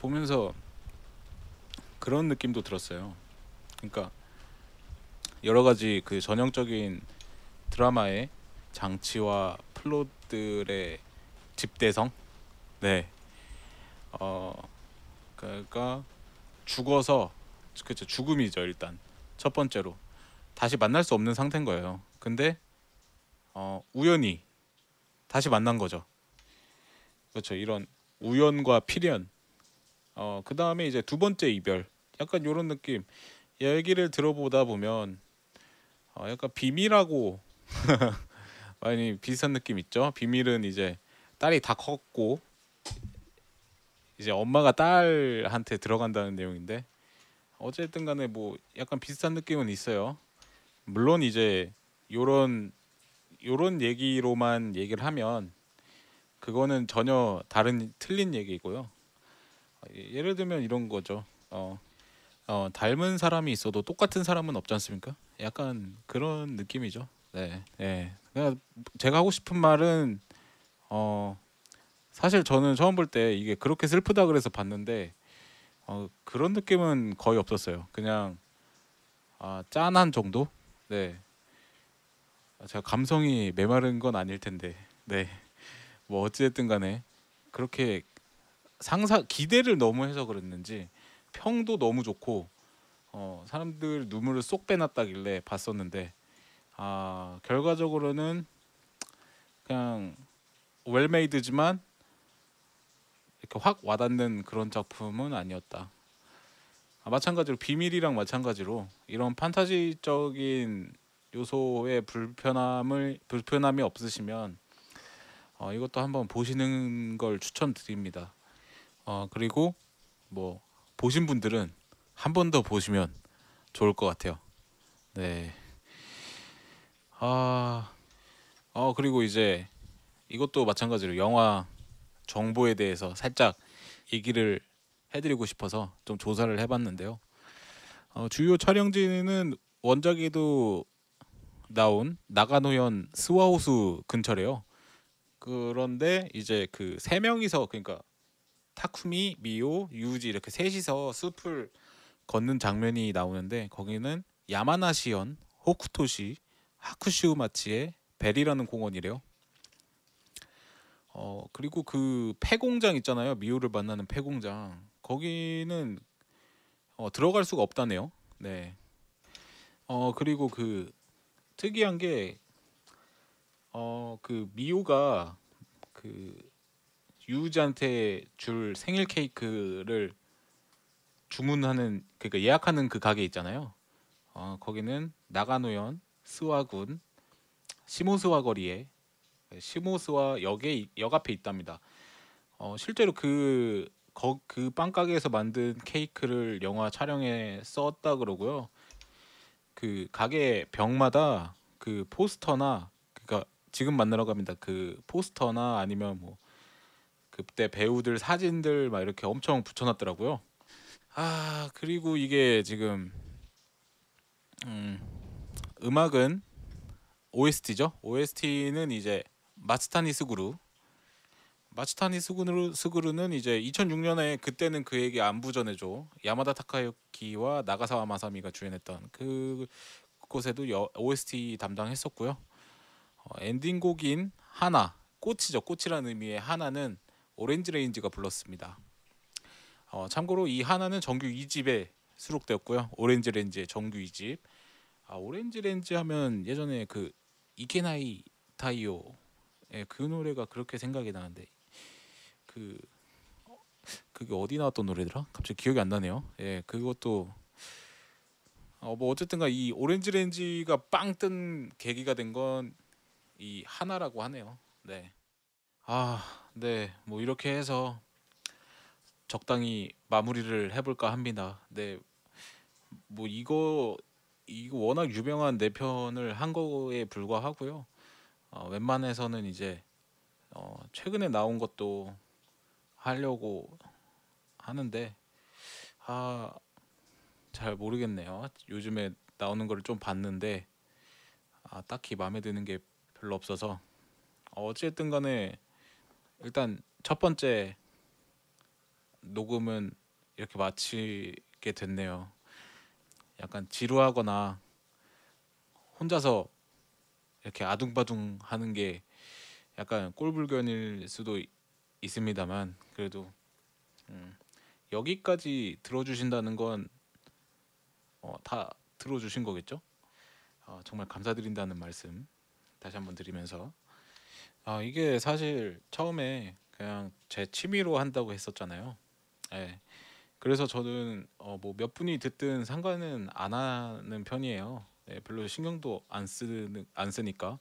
[0.00, 0.52] 보면서
[1.98, 3.14] 그런 느낌도 들었어요.
[3.76, 4.10] 그러니까
[5.44, 7.00] 여러 가지 그 전형적인
[7.70, 8.28] 드라마의
[8.72, 10.98] 장치와 플롯들의
[11.56, 12.10] 집대성,
[12.80, 13.06] 네,
[14.12, 14.54] 어
[15.36, 16.04] 그러니까
[16.64, 17.32] 죽어서
[17.84, 18.98] 그쵸 죽음이죠 일단
[19.36, 19.96] 첫 번째로
[20.54, 22.00] 다시 만날 수 없는 상태인 거예요.
[22.18, 22.58] 근데
[23.54, 24.42] 어 우연히
[25.28, 26.04] 다시 만난 거죠.
[27.32, 27.86] 그렇죠 이런
[28.20, 29.28] 우연과 필연.
[30.14, 31.86] 어 그 다음에 이제 두 번째 이별,
[32.20, 33.04] 약간 요런 느낌.
[33.60, 35.20] 얘기를 들어보다 보면
[36.14, 37.40] 어 약간 비밀하고
[38.80, 40.10] 많이 비슷한 느낌 있죠.
[40.14, 40.98] 비밀은 이제
[41.38, 42.40] 딸이 다 컸고
[44.22, 46.84] 이제 엄마가 딸한테 들어간다는 내용인데
[47.58, 50.16] 어쨌든 간에 뭐 약간 비슷한 느낌은 있어요.
[50.84, 51.72] 물론 이제
[52.12, 52.70] 요런
[53.44, 55.52] 요런 얘기로만 얘기를 하면
[56.38, 58.88] 그거는 전혀 다른 틀린 얘기고요.
[59.92, 61.24] 예를 들면 이런 거죠.
[61.50, 61.80] 어,
[62.46, 65.16] 어 닮은 사람이 있어도 똑같은 사람은 없지 않습니까?
[65.40, 67.08] 약간 그런 느낌이죠.
[67.32, 68.12] 네, 네.
[68.32, 68.60] 그냥
[68.98, 70.20] 제가 하고 싶은 말은
[70.90, 71.41] 어
[72.12, 75.12] 사실 저는 처음 볼 때 이게 그렇게 슬프다 그래서 봤는데
[75.86, 77.88] 어 그런 느낌은 거의 없었어요.
[77.92, 78.38] 그냥
[79.38, 80.48] 아 짠한 정도?
[80.88, 81.18] 네.
[82.58, 84.76] 아, 제가 감성이 메마른 건 아닐 텐데.
[85.04, 85.28] 네.
[86.06, 87.02] 뭐 어찌됐든 간에
[87.50, 88.02] 그렇게
[88.80, 90.88] 상사 기대를 너무 해서 그랬는지
[91.32, 92.48] 평도 너무 좋고
[93.12, 96.12] 어 사람들 눈물을 쏙 빼놨다길래 봤었는데
[96.76, 98.46] 아 결과적으로는
[99.64, 100.16] 그냥
[100.84, 101.80] 웰메이드지만
[103.58, 105.90] 확 와닿는 그런 작품은 아니었다.
[107.04, 110.92] 아, 마찬가지로 비밀이랑 마찬가지로 이런 판타지적인
[111.34, 114.58] 요소의 불편함을 불편함이 없으시면
[115.58, 118.32] 어, 이것도 한번 보시는 걸 추천드립니다.
[119.04, 119.74] 어, 그리고
[120.28, 120.60] 뭐
[120.96, 121.72] 보신 분들은
[122.14, 123.12] 한 번 더 보시면
[123.72, 124.38] 좋을 것 같아요.
[125.14, 125.52] 네.
[127.18, 127.90] 아,
[128.72, 129.66] 어 그리고 이제
[130.28, 131.66] 이것도 마찬가지로 영화
[132.26, 133.56] 정보에 대해서 살짝
[134.12, 134.60] 얘기를
[135.14, 137.18] 해드리고 싶어서 좀 조사를 해봤는데요.
[138.14, 140.84] 어, 주요 촬영지는 원작에도
[141.68, 144.64] 나온 나가노현 스와호수 근처래요.
[145.38, 148.00] 그런데 이제 그 세 명이서 그러니까
[148.74, 151.70] 타쿠미, 미오, 유지 이렇게 셋이서 숲을
[152.26, 156.36] 걷는 장면이 나오는데 거기는 야마나시현, 호쿠토시,
[156.78, 159.20] 하쿠시우마치의 벨이라는 공원이래요.
[161.14, 163.34] 어 그리고 그 폐공장 있잖아요.
[163.36, 164.88] 미오를 만나는 폐공장.
[165.02, 165.98] 거기는
[166.96, 168.10] 어, 들어갈 수가 없다네요.
[168.38, 168.76] 네.
[169.86, 170.90] 어 그리고 그
[171.56, 172.38] 특이한 게
[173.72, 175.36] 어 그 미오가
[175.92, 176.38] 그
[177.28, 180.12] 유우지한테 줄 생일 케이크를
[181.30, 183.72] 주문하는 그러니까 예약하는 그 가게 있잖아요.
[184.34, 187.00] 어 거기는 나가노현 스와군
[187.86, 188.88] 시모스와 거리에
[189.58, 191.80] 시모스와 역에 역 앞에 있답니다.
[192.58, 198.68] 어 실제로 그 거, 그 빵가게에서 만든 케이크를 영화 촬영에 썼다 그러고요.
[199.74, 204.54] 그 가게 벽마다 그 포스터나 그러니까 지금 만나러 갑니다.
[204.60, 206.36] 그 포스터나 아니면 뭐
[207.30, 210.40] 그때 배우들 사진들 막 이렇게 엄청 붙여놨더라고요.
[211.14, 213.12] 아 그리고 이게 지금
[214.66, 215.00] 음,
[215.82, 216.42] 음악은
[217.32, 217.92] OST죠.
[218.02, 219.24] OST는 이제
[219.64, 220.56] 마츠타니 스구루.
[221.70, 229.68] 마츠타니 스구루 스구루는 이제 2006년에 그때는 그에게 안부 전해줘 야마다 타카유키와 나가사와 마사미가 주연했던 그
[230.18, 232.36] 곳에도 여, OST 담당했었고요.
[233.18, 235.60] 어, 엔딩곡인 하나 꽃이죠.
[235.60, 236.98] 꽃이라는 의미의 花는
[237.36, 238.76] Orange Range가 불렀습니다.
[239.92, 242.90] 어, 참고로 이 花는 정규 2집에 수록되었고요.
[242.96, 244.38] Orange Range의 정규 2집.
[245.06, 247.12] 아 Orange Range 하면 예전에 그
[247.54, 248.24] イケナ
[248.56, 249.21] イ太陽
[249.72, 251.46] 예, 그 노래가 그렇게 생각이 나는데
[252.46, 252.78] 그
[253.46, 253.58] 어,
[254.12, 255.26] 그게 어디 나왔던 노래더라?
[255.32, 256.24] 갑자기 기억이 안 나네요.
[256.40, 257.32] 예, 그것도
[258.80, 262.74] 어 뭐 어쨌든가 이 오렌지 렌즈가 빵 뜬 계기가 된 건
[263.38, 264.56] 이 하나라고 하네요.
[264.82, 265.12] 네.
[265.84, 266.22] 아,
[266.54, 266.92] 네.
[267.04, 268.00] 뭐 이렇게 해서
[269.28, 271.60] 적당히 마무리를 해볼까 합니다.
[271.68, 271.98] 네.
[273.08, 273.96] 뭐 이거
[274.46, 277.86] 이거 워낙 유명한 네 편을 한 거에 불과하고요.
[278.52, 279.82] 어, 웬만해서는 이제
[280.50, 282.14] 어, 최근에 나온 것도
[282.96, 283.78] 하려고
[284.58, 285.16] 하는데
[286.06, 286.52] 아,
[287.52, 288.48] 잘 모르겠네요.
[288.68, 290.66] 요즘에 나오는 거를 좀 봤는데
[291.64, 292.78] 아, 딱히 마음에 드는 게
[293.14, 293.80] 별로 없어서
[294.50, 295.58] 어, 어쨌든 간에
[296.40, 297.74] 일단 첫 번째
[299.22, 299.94] 녹음은
[300.36, 302.30] 이렇게 마치게 됐네요.
[303.40, 304.60] 약간 지루하거나
[305.98, 306.51] 혼자서
[307.42, 309.02] 이렇게 아둥바둥 하는 게
[309.78, 311.46] 약간 꼴불견일 수도 이-
[312.02, 313.32] 있습니다만 그래도
[314.08, 314.36] 음,
[314.92, 316.88] 여기까지 들어주신다는 건
[318.20, 319.80] 어, 다 들어주신 거겠죠?
[320.66, 322.26] 어, 정말 감사드린다는 말씀
[322.78, 323.72] 다시 한번 드리면서
[324.64, 328.96] 아 이게 사실 처음에 그냥 제 취미로 한다고 했었잖아요.
[329.54, 329.80] 예.
[330.38, 334.84] 그래서 저는 어, 뭐 몇 분이 듣든 상관은 안 하는 편이에요.
[335.10, 337.58] 예, 별로 신경도 안 쓰는 안 쓰니까.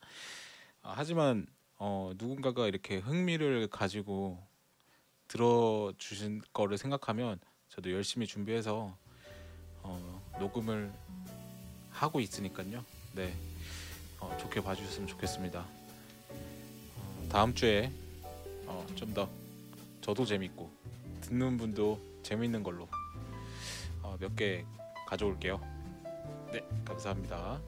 [0.82, 4.38] 아, 하지만 어, 누군가가 이렇게 흥미를 가지고
[5.28, 7.40] 들어 주신 거를 생각하면
[7.70, 8.96] 저도 열심히 준비해서
[9.82, 10.92] 어, 녹음을
[11.90, 12.84] 하고 있으니까요.
[13.14, 13.34] 네,
[14.20, 15.66] 어, 좋게 봐주셨으면 좋겠습니다.
[16.30, 17.92] 어, 다음 주에
[18.66, 19.30] 어, 좀더
[20.02, 20.72] 저도 재밌고
[21.22, 22.88] 듣는 분도 재밌는 걸로
[24.04, 24.66] 어, 몇개
[25.08, 25.71] 가져올게요.
[26.52, 27.62] 네, 감사합니다.